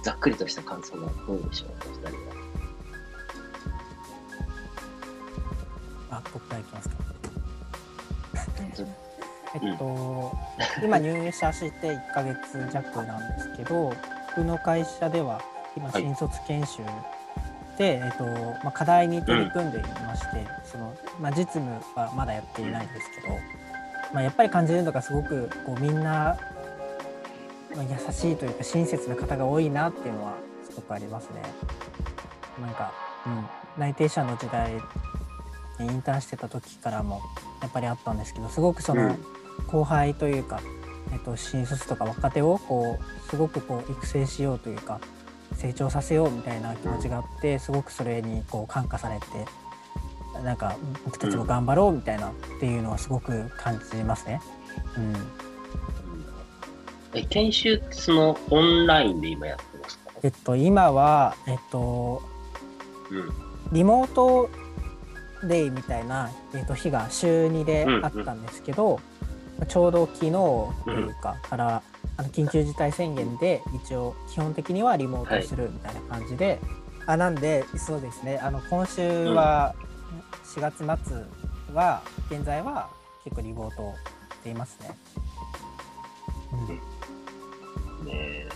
[0.03, 1.69] ざっくりとした感想はどうでしょう？
[1.79, 2.35] か、2人は。
[6.11, 6.95] あ、僕からいきますか。
[9.55, 10.31] えっと、
[10.79, 13.93] うん、今入社して1ヶ月弱なんですけど
[14.35, 15.41] 僕の会社では
[15.77, 16.81] 今新卒研修
[17.77, 18.23] で、はい、えっと
[18.63, 23.33] まあ、課題に取り組んでいまして、うん、そのまあ、実務はまだやっていないんですけど、
[24.13, 26.37] まあ、やっぱり感じるのがすごくこうみんな、
[27.75, 30.33] まあ、優しいというか親切な方が多いなっていうのは
[30.69, 31.41] すごくありますね。
[32.61, 32.91] なんか、
[33.25, 33.45] うん、
[33.77, 34.73] 内定者の時代
[35.79, 37.21] インターンしてた時からも
[37.61, 39.25] やっぱりあったんですけどすごくその、うん
[39.67, 40.61] 後輩というか、
[41.11, 44.99] えっと、新卒とか若手をこうすごくこう育成しようというか
[45.53, 49.25] 成長させようみたいな気持ちがあってすごくそれにこう感化されて
[50.43, 54.41] なんか僕たちも頑張ろうみたいなっていうのはすごく感じますね。
[54.97, 55.15] うん、
[57.13, 60.11] え研修ってそのオンラインで今やってますか？
[60.23, 62.21] えっと今はえっと、
[63.09, 63.29] うん、
[63.71, 64.49] リモート
[65.43, 69.01] デイみたいな、えっと、日が週2であったんですけど、うんうん
[69.67, 71.81] ちょうど昨日というかから、
[72.17, 76.59] あの緊急事態宣言で一応基本的にはリモートするみたいな感じで、はい、
[77.07, 79.75] あなんでそうですねあの今週は
[80.55, 81.17] 4月末
[81.73, 82.89] は現在は
[83.23, 83.93] 結構リモート
[84.35, 84.97] していますね。
[86.53, 88.49] うん、ねえ。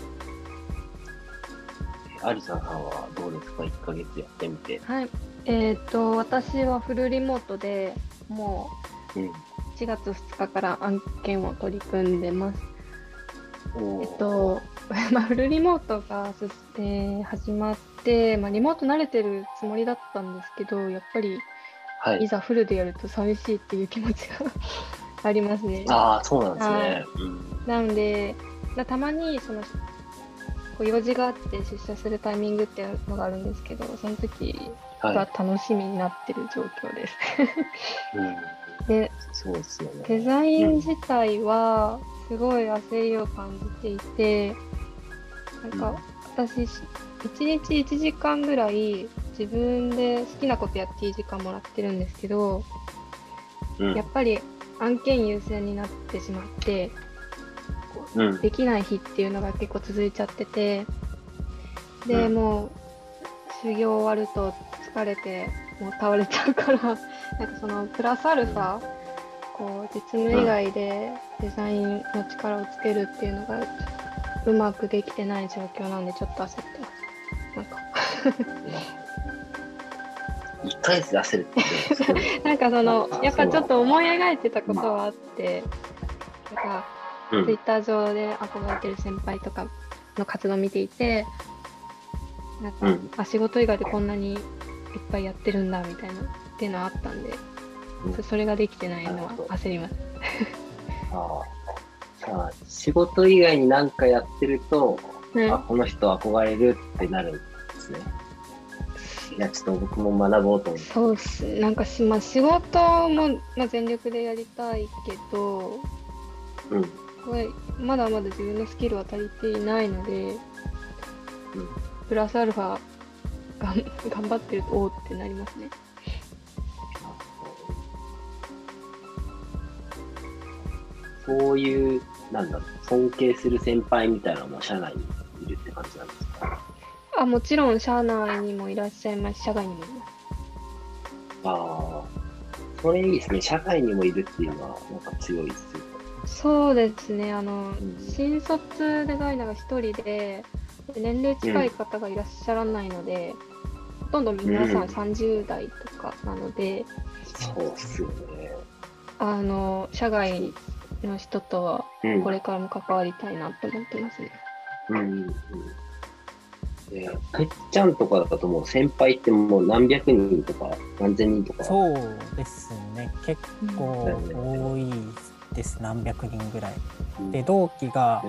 [2.22, 4.80] アリさんはどうですか？1か月やってみて。
[4.84, 5.08] はい。
[5.46, 7.94] えっ、ー、と私はフルリモートで
[8.28, 8.70] も
[9.16, 9.32] う、うん
[9.80, 12.60] 4月2日から案件を取り組んでます。
[14.00, 14.60] えっと、
[15.10, 16.34] まあ、フルリモートが、
[16.76, 21.38] えー、始まって、まあ、リモート慣れてるつもりだったんですけど、やっぱり、
[22.00, 24.50] はい、いざフルでやると寂しいっていう気持ちが
[25.22, 25.86] ありますね。
[25.88, 27.04] ああ、そうなんですね。
[27.16, 28.34] うん、なので、
[28.86, 29.66] たまにそのこ
[30.80, 34.70] う用事があって出社するタイミングっていうのがあるんですけど、その時
[35.02, 37.14] が楽しみになってる状況です。
[38.16, 40.04] は いうんでそうですよね。
[40.08, 44.56] デザイン自体はすごい焦りを感じていて、
[45.64, 45.94] うん、なん。
[45.94, 46.02] か
[46.36, 46.68] 私1
[47.38, 52.64] 日1時間ぐらい自分で好きなことやっていい時間もらってるんですけど、
[53.78, 54.38] うん、やっぱり
[54.78, 56.90] 案件優先になってしまって、
[58.14, 60.86] うん、できない日っていうのが結構続いちゃってて
[62.06, 62.70] で、もう
[63.62, 64.54] 修行終わると
[64.94, 65.48] 疲れて
[65.80, 66.98] もう倒れちゃうから
[67.38, 68.80] なんかそのプラスアルファ
[69.54, 73.66] こう実務以外でデザインの力をつけるっていうのが
[74.46, 77.56] うまくできてない状況なんでちょっと焦ってます。
[77.56, 77.76] なんか。
[80.64, 85.64] 1ヶ月で焦るって なんかそのやっぱちょっと思い描いてたことはあって、
[86.54, 86.84] なんか、
[87.30, 89.68] ツイッター上で憧れてる先輩とか
[90.18, 91.26] の活動を見ていて
[92.60, 94.38] なんか、うん、あ仕事以外でこんなに
[94.94, 96.24] いっぱいやってるんだみたいなっ
[96.58, 97.30] ていうのはあったんで、
[98.04, 99.94] うん、それができてないのは焦ります。
[101.12, 101.42] あ
[102.22, 104.98] あ仕事以外に何かやってると、
[105.34, 107.40] うん、あこの人憧れるってなるんで
[107.80, 107.98] すね。
[109.36, 110.92] いやちょっと僕も学ぼうと思って。
[110.92, 115.80] そうっすなんかし、まあ、仕事も、まあ、全力でやりたいけど、
[116.70, 116.82] うん、
[117.24, 117.48] これ
[117.78, 120.38] まだまだ自分のスキルは足りていないので、うん、
[122.08, 122.78] プラスアルファ
[123.60, 125.68] がん頑張ってるとおおってなりますね。
[131.26, 132.02] そういう、
[132.32, 136.60] なんだろう、尊敬する先輩みたいなのも社内にいるって感じなんですか？
[137.18, 140.12] あもちろん社内にもいらっしゃいます社外にもいます。
[141.44, 142.04] ああ、
[142.82, 143.40] それいいですね。
[143.40, 145.80] 社外にもいるっていうのは、なんか強いですよ
[146.26, 150.44] そうですね、あの、うん、新卒デザイナーが一人で、
[150.96, 153.34] 年齢近い方がいらっしゃらないので、
[154.10, 156.84] ほとんど皆さん30代とかなので、
[157.24, 158.50] そうっすよね。
[159.18, 160.52] あの、社外
[161.04, 161.84] の人とは
[162.24, 164.32] これからも関わりたいなって思ってますね。
[164.88, 165.34] うん、うん、
[166.92, 171.64] えてっちゃんとかだともう先輩ってもう何百人とか何千人とか。
[171.64, 173.12] そうですね。
[173.24, 173.40] 結
[173.76, 174.90] 構多い
[175.54, 176.72] です、何百人ぐらい。
[177.30, 178.24] で同期が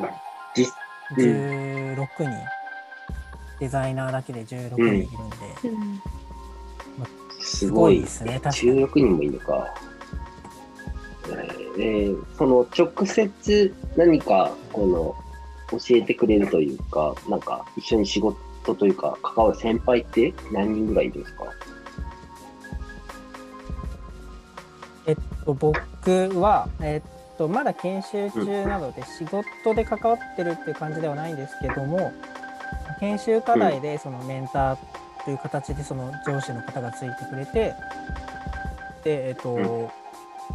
[1.18, 2.61] 16人
[3.62, 5.08] デザイナーだけで16人いるんで、
[5.70, 6.02] うん。
[6.98, 7.08] まあ、
[7.40, 8.86] すごいですね、確かに。
[8.88, 9.68] 16人もいるのか。
[11.78, 15.16] えー、その直接何かこ
[15.72, 21.46] の教えてくれるというか、なんか一緒に仕事というか関わる先輩って何人ぐらいいるんですか？
[25.06, 25.78] えっと、僕
[26.40, 32.12] は、えっと、まだ研修中なので、仕事で関わってるっていう感じではないんですけども、
[33.02, 34.78] 研修課題でそのメンター
[35.26, 37.74] という形でその上司の方がついてくれて、
[39.04, 39.92] で、えっと、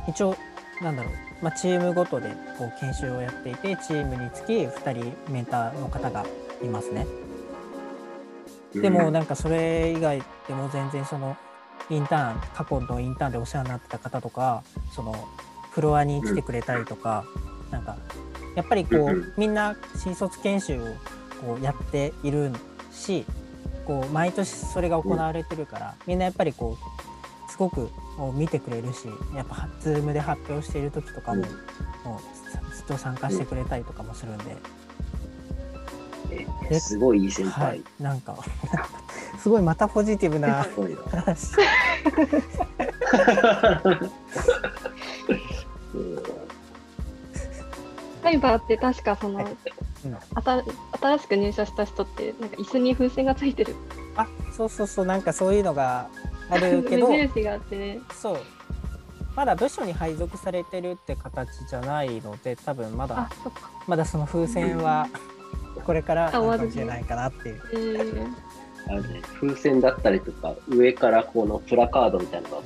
[0.09, 0.37] 一応、
[0.81, 6.25] なんだろう、まあ、チームごとでこう研修をやっていて、チームにつき2人メンターの方が
[6.63, 7.07] いますね。
[8.75, 11.37] でもなんかそれ以外でも全然その
[11.89, 15.15] インターン過去のインターンでお世話になってた方とかその
[15.71, 17.25] フロアに来てくれたりとか、
[17.67, 17.97] うん、なんか
[18.55, 20.87] やっぱりこうみんな新卒研修を
[21.41, 22.53] こうやっている
[22.93, 23.25] し
[23.87, 26.77] こう毎年それが行われてるから、みんなやっぱりこ
[27.49, 27.89] うすごく
[28.35, 31.43] 見てくれるしやっぱ Zoom で発表している時とかも,、
[32.05, 34.57] もうずっと参加してくれたりとかもするんで。
[36.81, 37.67] すごいいい先輩。
[37.69, 38.37] はい、なんか
[39.39, 40.67] すごいまたポジティブな
[41.11, 41.53] 話。
[48.23, 49.57] サイバーって確かその、うん、
[51.01, 53.75] 新しく入社した人ってなんか椅子に風船がついてる。
[54.17, 56.09] あ、そうそうそうなんかそういうのが
[56.51, 58.01] あるけど、 目印があってね。
[58.13, 58.39] そう。
[59.35, 63.29] まだ部署に配属されてるって形じゃないので多分まだ
[63.87, 65.09] まだその風船は、
[65.85, 67.63] これから かもしれないかなっていう。
[67.73, 68.27] えー、
[68.89, 72.63] あのね、風船だったりとか、上からこのプラカードみたいなのが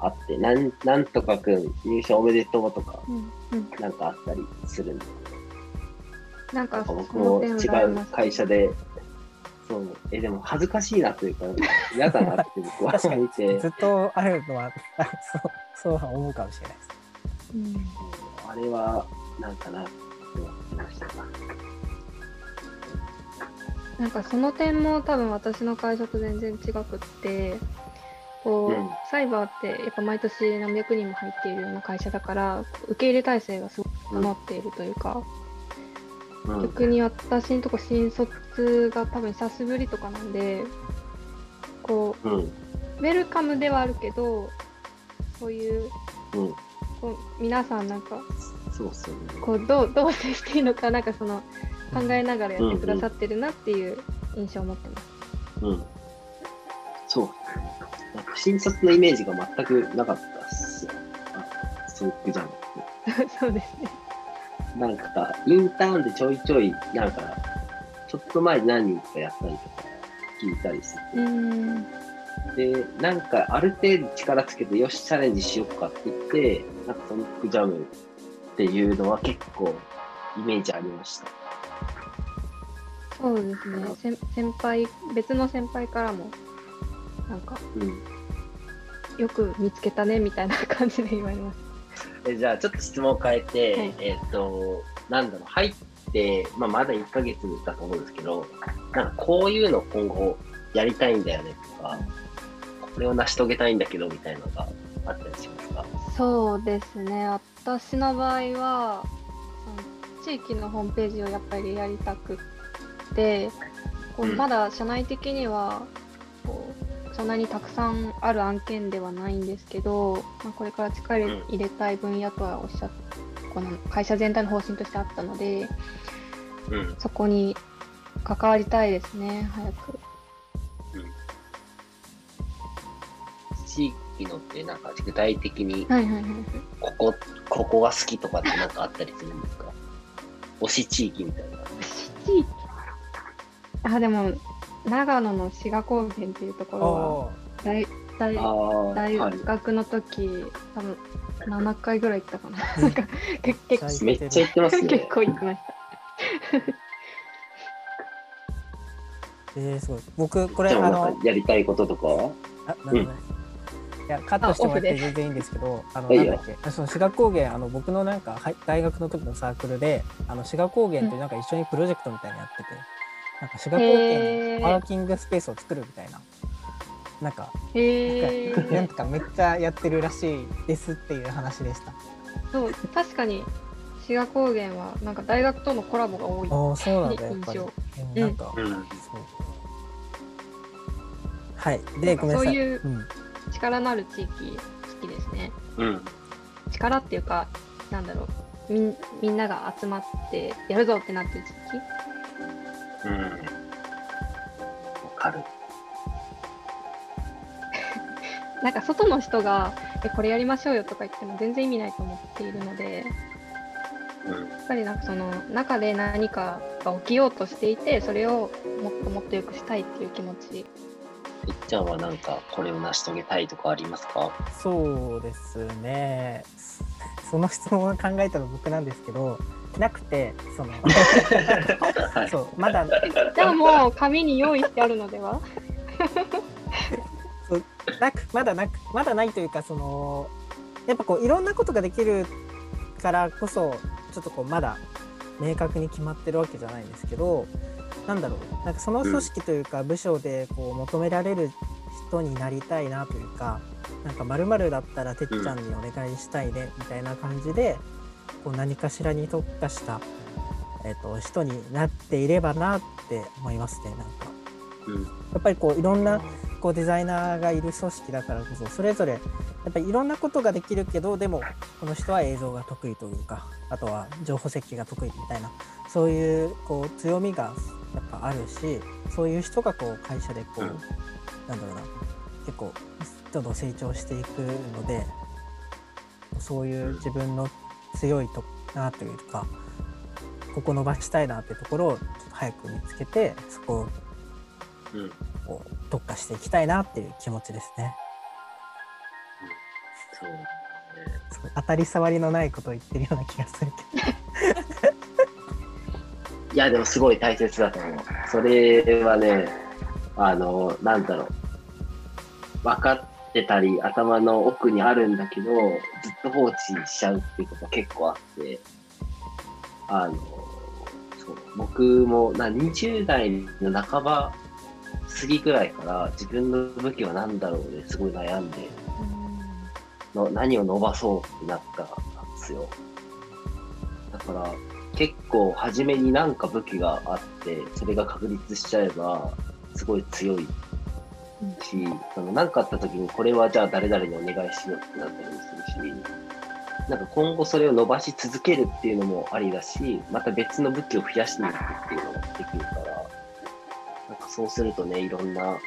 [0.00, 5.04] あって、なんなんとかくん入社おめでとうとか、うんうん、なんかあったりするんで。
[6.54, 8.70] なんか僕も違う会社で、
[9.68, 11.46] そう、え、でも恥ずかしいなというか、
[11.94, 13.58] 嫌だなって僕は見て。
[13.58, 14.70] ずっとあるのは、
[15.82, 16.88] そう、そう思うかもしれないです。
[17.54, 19.06] うん、あれは、
[19.40, 19.90] なんかなって
[20.36, 21.06] 思いました。
[23.98, 26.84] なんかその点も多分私の会社と全然違くっ
[27.22, 27.56] て
[28.42, 35.24] こう、うん、サイバーってやっぱ毎年何百人も入っているような会社だから受け入れ体制がすごく整っているというか、うん、
[36.46, 40.62] 逆に私のとこ新卒が多分久しぶりとかなんで
[41.82, 44.50] こう、うん、ウェルカムではあるけど
[45.38, 45.90] そういう,、
[47.00, 48.20] こう皆さんなんか
[48.76, 51.42] そうそう、ね、こうどうどう接していいのかなんかその
[51.92, 53.98] 考えながらやってくださってるなっていう
[54.36, 55.06] 印象を持ってます。
[55.62, 55.82] うん、うん、
[57.08, 57.30] そう。
[58.34, 60.92] 新卒のイメージが全くなかったっすよ。
[61.88, 62.50] スープジャム
[63.40, 64.03] そうですね。
[64.76, 67.22] なんか、インターンでちょいちょい、なんか、
[68.08, 69.84] ちょっと前に何人かやったりとか
[70.42, 71.24] 聞いたりする。
[72.56, 77.86] で、なんか、ある程度力つけて、よし、チャレンジしようかって言って、なんかソニックジャム
[78.54, 79.74] っていうのは結構
[80.36, 81.26] イメージありました。
[83.20, 86.30] そうですね先先輩別の先輩からも
[87.28, 91.58] なんか、うん、よく見つけたねみたいな感じで言われます
[92.26, 95.74] えじゃあちょっと質問を変えて、はい、えっ、ー、となんだろう入っ
[96.12, 98.46] て、まあ、まだ1ヶ月だと思うんですけど
[98.92, 100.38] なんかこういうの今後
[100.72, 101.98] やりたいんだよねとか
[102.80, 104.68] これを成し遂げたいんだけどみたいなのが
[105.06, 105.84] あったりしますか？
[106.16, 107.28] そうですね。
[107.28, 109.04] 私の場合は
[110.24, 112.38] 地域のホームページをやっぱりやりたく
[113.14, 113.50] て
[114.16, 115.82] こうまだ社内的には
[117.16, 122.90] そんなにたくさんある案件ではないんですけど、まあ、これから力入れたい分野とはおっしゃ
[123.52, 125.68] この会社全体の方針としてあったので、
[126.70, 127.56] うん、そこに
[128.24, 129.98] 関わりたいですね早く。
[133.66, 135.86] 地域のってなんか具体的に
[136.80, 137.14] ここ
[137.48, 139.66] ここが好きとかって何かあったりするんですか？
[140.60, 141.58] 推し地域みたいな。
[141.58, 142.46] 推し地域？
[143.82, 144.32] あでも
[144.84, 147.30] 長野の志賀高原っていうところは
[147.64, 147.86] 大
[148.18, 148.34] 大
[148.94, 150.96] 大学の時、はい、多分
[151.46, 152.58] 7回ぐらい行ったかな。
[152.58, 153.02] なんか
[153.42, 153.60] 結
[154.00, 154.88] 構めっちゃ行ってますね。
[154.88, 155.74] 結構行きました。
[159.56, 160.00] えー、すごい。
[160.16, 162.30] 僕これあのやりたいこととか？
[162.66, 172.93] あ、なんいやカットしてもらって全然いいんですけど、あのなんだっけ、その志賀高原あの僕のなんか大学の時のサークルで、あの志賀高原ってなんか一緒にプロジェクトみたいなやってて。
[173.40, 176.20] なんか滋賀高原にワーキングスペースを作るみたいな。
[177.20, 177.52] なんか、
[178.72, 181.94] なんかめっちゃやってるらしいですっていう話でした。
[182.52, 183.42] そう、確かに
[184.06, 186.48] 志賀高原はなんか大学とのコラボが多い。
[186.50, 187.60] ああ、そうなんだ、やっぱり。
[188.20, 188.84] なんか、うん、そう。
[191.64, 192.80] はいでごめんなさいそういう
[193.50, 196.04] 力のある地域好きですね、うん、
[196.70, 197.48] 力っていうか
[197.90, 198.28] なんだろ
[198.68, 201.93] うみみんなが集まってやるぞってなってる地域
[203.04, 203.22] うん。
[203.22, 203.30] わ
[205.16, 205.40] かる。
[208.62, 209.72] なんか外の人が
[210.04, 213.04] えこれやりましょうよとか言っても全然意味ないと思っているので、
[214.26, 218.50] うん、やっぱりなんかその中で何かが起きようとしていてそれを
[218.82, 220.66] もっともっと良くしたいっていう気持ち。
[221.46, 224.30] いっちゃんはなんかこれを成し遂げたいとかありますか？
[224.58, 226.42] そうですね。
[227.30, 229.38] その質問を考えたの僕なんですけど
[229.78, 230.72] なくてその。
[232.30, 232.86] そうまだ。
[233.34, 235.40] じゃあもう紙に用意してあるのでは？
[238.00, 240.28] なくまだなくまだないというかその
[240.86, 242.26] やっぱこういろんなことができる
[243.02, 243.74] からこそ
[244.12, 244.78] ちょっとこうまだ
[245.40, 247.46] 明確に決まってるわけじゃないんですけど
[248.06, 248.64] なんだろう。
[248.64, 251.50] なんかその組織というか部署でこう求められる
[252.08, 253.60] 人になりたいなというか
[254.04, 254.24] なんか
[254.70, 257.76] だったらてっちゃんにお願いしたいねみたいな感じで
[258.44, 260.00] こう何かしらに特化した、
[260.84, 264.34] えー、と人になっていればなって思いますねなんか。
[265.32, 266.20] やっぱりこういろんな
[266.60, 269.18] こうデザイナーがいる組織だからこそそれぞれや
[269.70, 271.42] っぱりいろんなことができるけどでも
[271.80, 275.50] この人は映像が得意というかあとは情報設計が得意みたいな
[275.88, 277.54] そういうこう強みが
[277.94, 278.80] やっぱあるし
[279.14, 280.68] そういう人がこう会社でこう、うん、
[281.48, 281.82] なんだろうな
[282.46, 282.72] 結構
[283.32, 285.06] どんどん成長していくので
[286.38, 287.48] そういう自分の
[287.98, 289.46] 強いとなというか
[290.54, 293.88] ここ伸ばしたいなっていうところをちょっと早く見つけてそこを
[295.46, 297.94] を特化していきたいなっていう気持ちですね。
[300.20, 300.44] そうね
[301.56, 304.04] 当たり障りのないことを言ってるような気がするけど。
[306.54, 307.98] いや、でもすごい大切だと思う。
[308.30, 309.48] それはね、
[310.16, 311.28] あの、なんだろう。
[312.62, 316.56] 分かってたり、頭の奥にあるんだけど、ずっと放置
[316.86, 318.60] しちゃうっていうこと結構あって、
[319.88, 324.34] あの、そう僕もな20代の半ば
[325.20, 328.68] 過ぎぐらいから自分の武器は何だろうですごい悩んで、
[330.14, 331.92] の何を伸ばそうってなったんで
[332.38, 332.68] すよ。
[334.12, 334.54] だから
[334.96, 339.32] 結構初めになんか武器があってそれが確立しちゃえば
[339.74, 340.46] すごい強い
[341.60, 345.94] し、その何かあった時にこれはじゃあ誰々にお願いしようってなったりもするし、
[346.88, 353.08] なんか今後それを伸ばし続けるっていうのもありだし、また別の武器を増やしていくっていうのもできるから、
[354.08, 355.58] なんかそうするとね、いろんな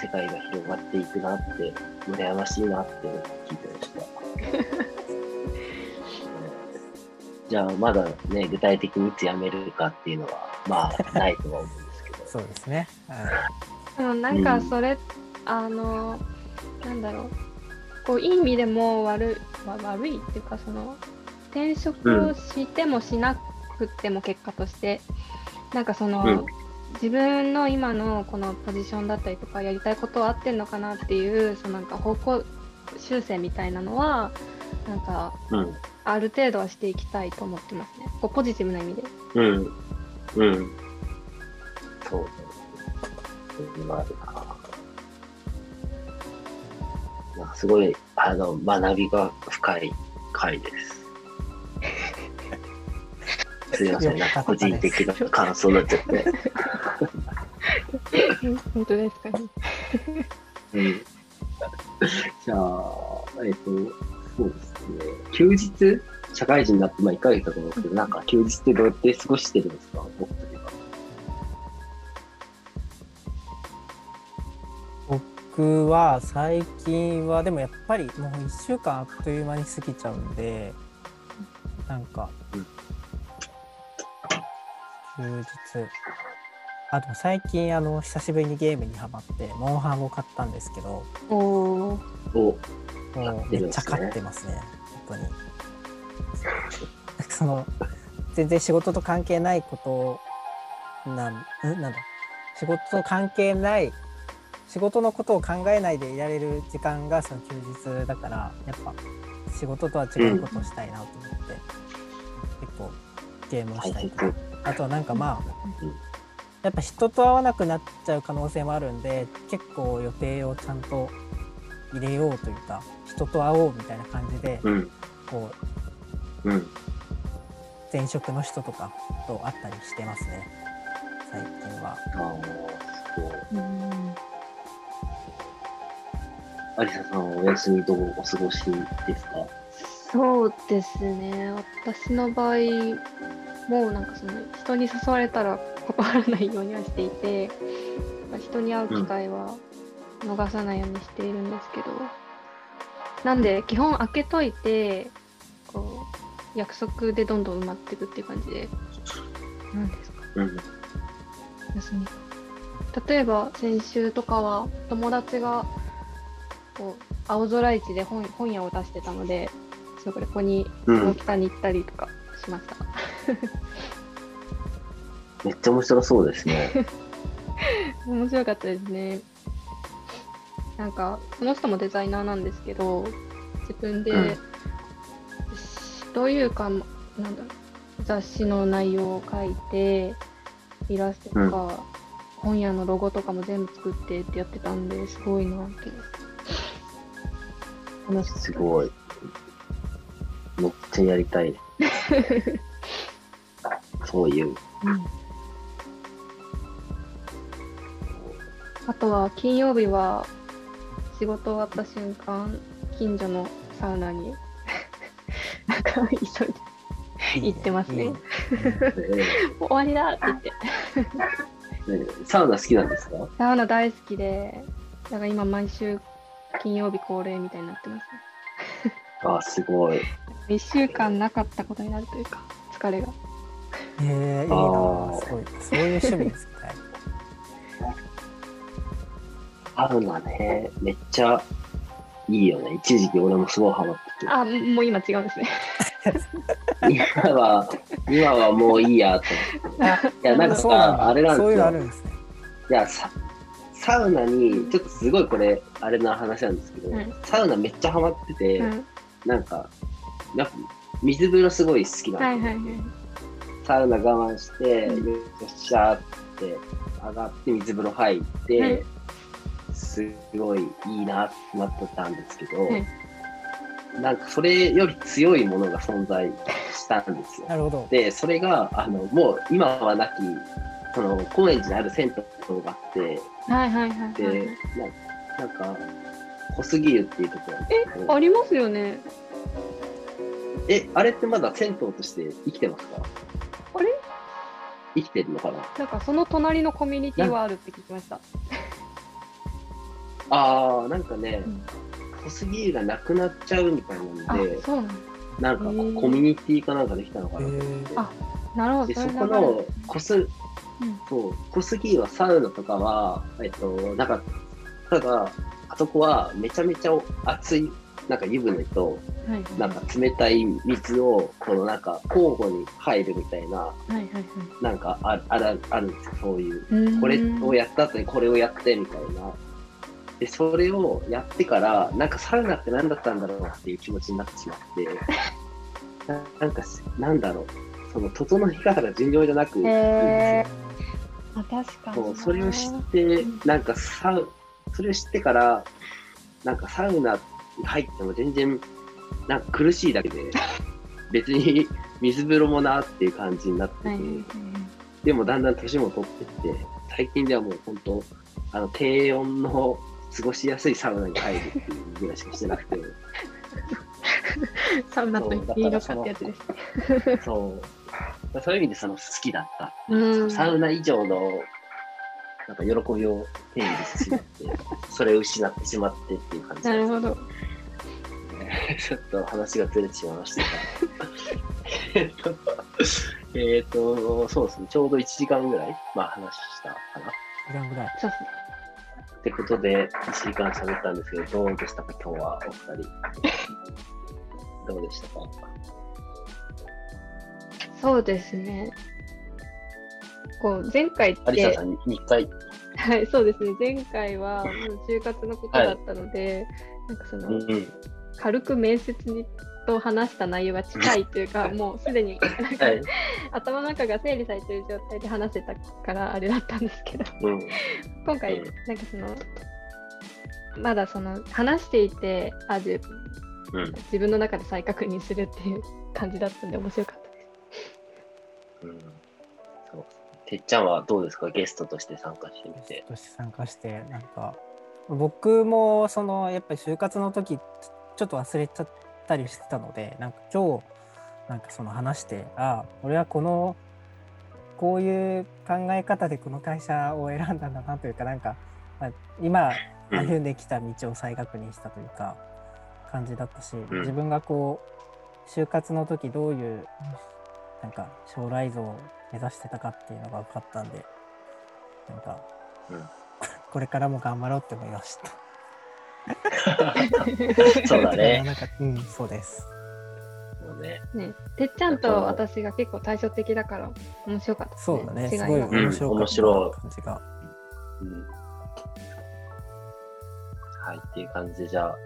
[0.00, 1.72] 世界が広がっていくなって、
[2.10, 2.92] 羨ましいなって
[3.48, 4.00] 聞いてました。
[7.50, 10.32] じゃあ、まだね、具体的にいつ辞めるかっていうのは、
[10.68, 12.18] まあ、ないとは思うんですけど。
[12.26, 12.88] そうですね。
[13.98, 14.98] でもなんかそれ、うん、
[15.44, 16.16] あの、
[16.84, 17.30] なんだろう、
[18.10, 20.96] こう、いい意味でも悪い、悪いっていうか、その、
[21.50, 23.36] 転職をしてもしな
[23.78, 25.00] くても結果として、
[25.70, 26.46] うん、なんかその、うん。
[26.94, 32.44] 自分の今のこのポジションだったりとかやりたいことは合ってんのかなっていうそのなんか方向
[32.98, 34.32] 修正みたいなのは
[34.88, 38.06] なんか、うん、ある程度はしていきたいと思ってますね。
[38.20, 39.04] こうポジティブな意味で。
[39.34, 39.72] うん、
[40.34, 40.70] うん、
[42.10, 42.26] そう。
[43.78, 44.16] 今ある
[47.50, 47.54] な。
[47.56, 49.92] すごいあの学びが深い
[50.32, 51.00] 回です。
[53.76, 56.24] すいません、なんか個人的な感想になっちゃって。
[58.74, 59.38] 本当ですか？
[59.38, 59.44] ね。
[60.74, 61.00] うん、
[62.44, 62.58] じゃあ、
[63.44, 63.70] えっ、と、
[64.36, 65.04] そうですね。
[65.32, 66.00] 休日、
[66.34, 70.06] 社会人になってまあ1ヶ月だと思うんですけど、なんか休日ってどうやって過ごしてるんですか、
[75.60, 76.20] 僕とは。
[76.22, 80.72] 最近はでもやっぱりもう1週間あっという間に過ぎちゃうんで
[81.86, 82.66] なんか、うん。
[85.16, 85.48] 休日。
[86.92, 91.36] あと最近あの久しぶりにゲームにハマってモンハンを買ったんですけどお
[92.34, 92.58] お。
[93.50, 94.60] めっちゃ買ってますね
[95.06, 95.28] 本当に。
[97.28, 97.64] その
[98.34, 100.20] 全然仕事と関係ないこ
[101.04, 101.44] となん？
[101.62, 101.92] なんだ。
[102.58, 103.92] 仕事と関係ない
[104.72, 108.94] 仕事のことを考えないでいられる時間がその休日だからやっぱ
[109.52, 112.90] 仕事とは違うことをしたいなと思って、うん、結構
[113.50, 114.32] ゲームをしたりとか。
[114.62, 115.52] あとはなんかまあ
[116.62, 121.08] やっぱ人と会わなくなっちゃう可能性もあるんで結構予定をちゃんと
[121.92, 124.90] 入れようというか人と会おうみたいな感じで、うん、
[125.26, 125.50] こ
[126.44, 126.66] う、うん、
[127.92, 128.92] 前職の人とか
[129.26, 130.46] と会ったりしてますね。
[131.32, 131.96] 最近は。
[136.80, 138.64] ありささん、お休みどうお過ごし
[139.06, 139.46] ですか？
[140.10, 141.52] そうですね。
[141.84, 142.56] 私の場合、
[143.68, 147.50] もうなんかその人に誘われたら断らないようにはしていて、
[148.38, 149.54] 人に会う機会は
[150.20, 151.98] 逃さないようにしているんですけど、うん、
[153.24, 155.10] なんで基本開けといて、
[155.66, 156.06] こ
[156.54, 158.68] う約束でどんどん埋まっていくっていう感じで、
[159.74, 160.56] 何ですか、うん、
[161.76, 162.06] 休み。
[163.06, 165.66] 例えば先週とかは友達が
[166.80, 169.50] こう青空市で本本屋を出してたので
[170.02, 172.08] そこに大北に行ったりとか
[172.42, 172.76] しました、
[175.44, 176.86] うん、めっちゃ面白そうですね。
[178.08, 179.20] 面白かったですね。
[180.78, 183.04] なんかその人もデザイナーなんですけど
[183.68, 184.36] 自分で、うん、
[186.14, 186.82] どういうかなん
[187.36, 190.14] だろう雑誌の内容を書いて
[190.88, 191.50] イラストとか、うん、
[192.36, 195.90] 本屋のロゴとかも全部作ってってやってたんですごいなって
[198.24, 198.90] すごい。
[200.58, 201.54] めっちゃやりたい。
[204.04, 204.48] そういう。
[204.48, 204.56] うん、
[208.86, 210.26] あとは金曜日は
[211.18, 212.58] 仕事終わった瞬間
[212.98, 213.46] 近所の
[213.78, 214.34] サウナに
[215.66, 216.54] なんか急い
[217.42, 218.12] で行ってますね。
[219.60, 220.52] 終わりだって
[220.94, 221.08] 言っ
[222.06, 222.24] て。
[222.24, 223.28] サウナ好きなんですか？
[223.38, 224.64] サウナ大好きで、
[225.04, 226.00] だから今毎週
[226.62, 228.92] 金曜日恒例みたいになってますね。
[229.22, 230.00] あ、すごい。
[230.48, 232.42] 1週間なかったことになるというか、
[232.72, 233.08] 疲れが。
[234.02, 235.44] えー、いいなすごい。
[235.60, 236.50] そういう趣味ですね。
[239.76, 241.42] サウナね、めっちゃ
[242.28, 242.80] いいよね。
[242.84, 244.32] 一時期俺もすごいハマってて。
[244.32, 245.48] あ、もう今違うんですね。
[246.88, 247.68] 今は、
[248.08, 249.26] 今はもういいやと
[249.64, 250.18] 思って。
[250.28, 251.70] いや、なんかあれなんですよ。
[251.70, 252.12] ううすね、
[252.70, 253.10] いや、さ
[253.90, 258.84] サウナに、ちょっとすごいこれ、あれな話なんですけど、うん、サウナめっちゃハマってて、うん、
[259.26, 259.68] なんか、
[260.36, 260.54] やっぱ
[261.02, 262.64] 水風呂すごい好きなんですよ、はいはいはい。
[263.64, 266.00] サウナ我慢して、うん、よっしゃーっ
[266.38, 266.56] て
[267.02, 268.84] 上がって水風呂入って、
[269.74, 272.68] すごいいいなってなってたんですけど、
[274.00, 276.30] なんかそれより強いものが存在
[276.72, 277.48] したんですよ。
[277.48, 277.88] なるほど。
[277.90, 280.12] で、それが、あの、もう今はなき、
[280.94, 282.14] その、高円寺にある銭
[282.48, 283.20] 湯があって、
[283.50, 284.56] はいはいはい、はい、で
[285.38, 285.76] な、なんか、
[286.56, 287.58] 小杉湯っていうところ。
[287.70, 289.00] え、ありますよね。
[290.68, 293.02] え、あれってまだ銭湯として生きてますか？
[293.74, 293.88] あれ？
[294.94, 295.58] 生きてるのかな？
[295.78, 298.20] なんかその隣のコミュニティはあるって聞きました。
[300.30, 301.60] ああ、なんかね、うん
[302.22, 304.58] 小杉湯がなくなっちゃうみたいなんで、
[305.40, 307.92] なんかコミュニティかなんかできたのかなと思って。
[307.96, 308.10] あ、
[308.54, 308.86] なるほど。
[308.88, 310.28] で、そこの小す、うん、
[311.08, 314.22] そう、小杉湯はサウナとかは、えっと、なんか、
[314.88, 315.32] ただ、
[315.68, 316.92] あそこはめちゃめちゃ
[317.24, 317.70] 熱い、
[318.08, 318.98] なんか湯船と、
[319.58, 323.72] なんか冷たい水を、このなんか交互に入るみたいな、
[324.60, 327.00] なんかああるあるんですよ、そういう。
[327.00, 329.32] これをやった後にこれをやってみたいな。
[330.18, 334.88] で、それをやってから、なんかサウナって何だったんだろうっていう気持ちになってしまって
[336.12, 336.62] な、 なんか、
[336.98, 337.46] なんだろう、
[337.92, 340.69] その整い方が尋常じゃなくいいんですよ。
[341.34, 344.28] あ確かにそうそれを知って、なんかサウ、
[344.72, 345.64] それを知ってから、
[346.44, 347.18] なんかサウナ
[347.58, 348.60] に入っても全然、
[349.28, 350.30] なんか苦しいだけで、
[351.12, 351.68] 別に
[352.00, 354.00] 水風呂もなっていう感じになってて、はい、
[355.04, 358.02] でもだんだん年も取ってって、最近ではもう本当、
[358.52, 359.78] あの低温の
[360.16, 361.64] 過ごしやすいサウナに入るっていう
[362.00, 362.80] ぐらいしかしてなくて。
[364.90, 367.20] サウナといいのかってやつですね。
[367.24, 367.62] そう。
[368.42, 369.74] そういう意味でその好きだった。
[370.30, 371.42] サウナ以上の
[372.46, 374.44] なんか喜びを手に入れてしまって、
[374.90, 377.16] それを失ってしまってっていう感じなるほど。
[378.78, 380.48] ちょっと話がずれてしまいましたが。
[381.94, 382.34] えっと、
[383.34, 387.06] えっと、そうですね、ちょうど1時間ぐらい、まあ話したかな。
[387.06, 387.88] 1時間ぐらい。
[388.00, 388.28] そうですね。
[389.18, 392.90] ってことで、1時間喋ったんですけど、どうでしたか、今日はお二人。
[394.66, 395.20] どうでしたか？
[397.80, 398.70] そうですね。
[400.40, 401.40] こう前回って。
[401.40, 402.28] 有沙さん、2回。
[402.76, 403.50] はい、そうですね。
[403.60, 404.54] 前回はもう
[404.90, 406.46] 就活のことだったので、はい、
[406.88, 407.72] なんかその、うん、
[408.16, 409.26] 軽く面接に
[409.66, 412.80] と話した内容が近いというか、もうすでになんか、はい、
[413.32, 417.40] 頭の中が整理されてる状態で話せたからあれだったんですけど、うん、
[418.06, 419.06] 今回、なんかその、
[420.56, 422.80] まだその話していて、あ自
[423.86, 426.99] 自分の中で再確認するっていう感じだったんで、面白かったです。
[428.62, 428.78] うん。
[429.72, 429.84] そう。
[430.26, 431.30] てっちゃんはどうですか？
[431.30, 432.74] ゲストとして参加してみて。
[432.74, 434.34] ゲストとして参加して、なんか、
[434.88, 438.68] 僕もそのやっぱり就活の時ちょっと忘れちゃっ
[439.06, 440.64] たりしてたのでなんか今日
[441.28, 443.54] なんかその話してああ俺はこの
[444.56, 448.34] こういう考え方でこの会社を選んだんだなというかなんか、
[448.80, 448.90] まあ、
[449.22, 449.52] 今
[449.90, 452.16] 歩んできた道を再確認したというか
[452.90, 454.60] 感じだったし、自分がこ
[455.24, 456.66] う就活の時どういう
[457.62, 458.78] なんか将来像を
[459.12, 460.84] 目指してたかっていうのが分かったんで
[461.88, 462.20] なんか、
[463.52, 465.10] これからも頑張ろうって思いました。
[467.66, 468.22] そうだね。
[468.24, 469.46] なんかうん、そうです。
[470.60, 470.80] ね。
[470.94, 473.70] ねてっちゃんと私が結構対照的だから
[474.06, 475.08] 面白かった、ね、そうだね。
[475.08, 476.06] すごい面白かっ
[476.54, 477.00] た感じが。
[477.80, 478.06] うん、
[480.60, 481.76] はい、っていう感じでじゃあ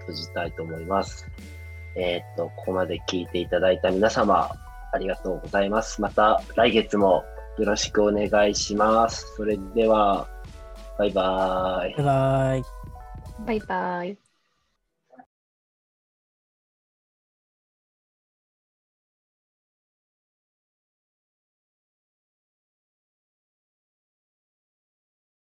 [0.00, 1.26] 閉じたいと思います。
[1.94, 4.50] えー、っと、ここまで聞いていただいた皆様、
[4.92, 6.00] ありがとうございます。
[6.00, 7.24] また来月も
[7.58, 9.26] よろしくお願いします。
[9.36, 10.28] それでは、
[10.98, 11.94] バイバイ。
[11.96, 12.62] バイバイ。
[13.46, 14.21] バイバイ。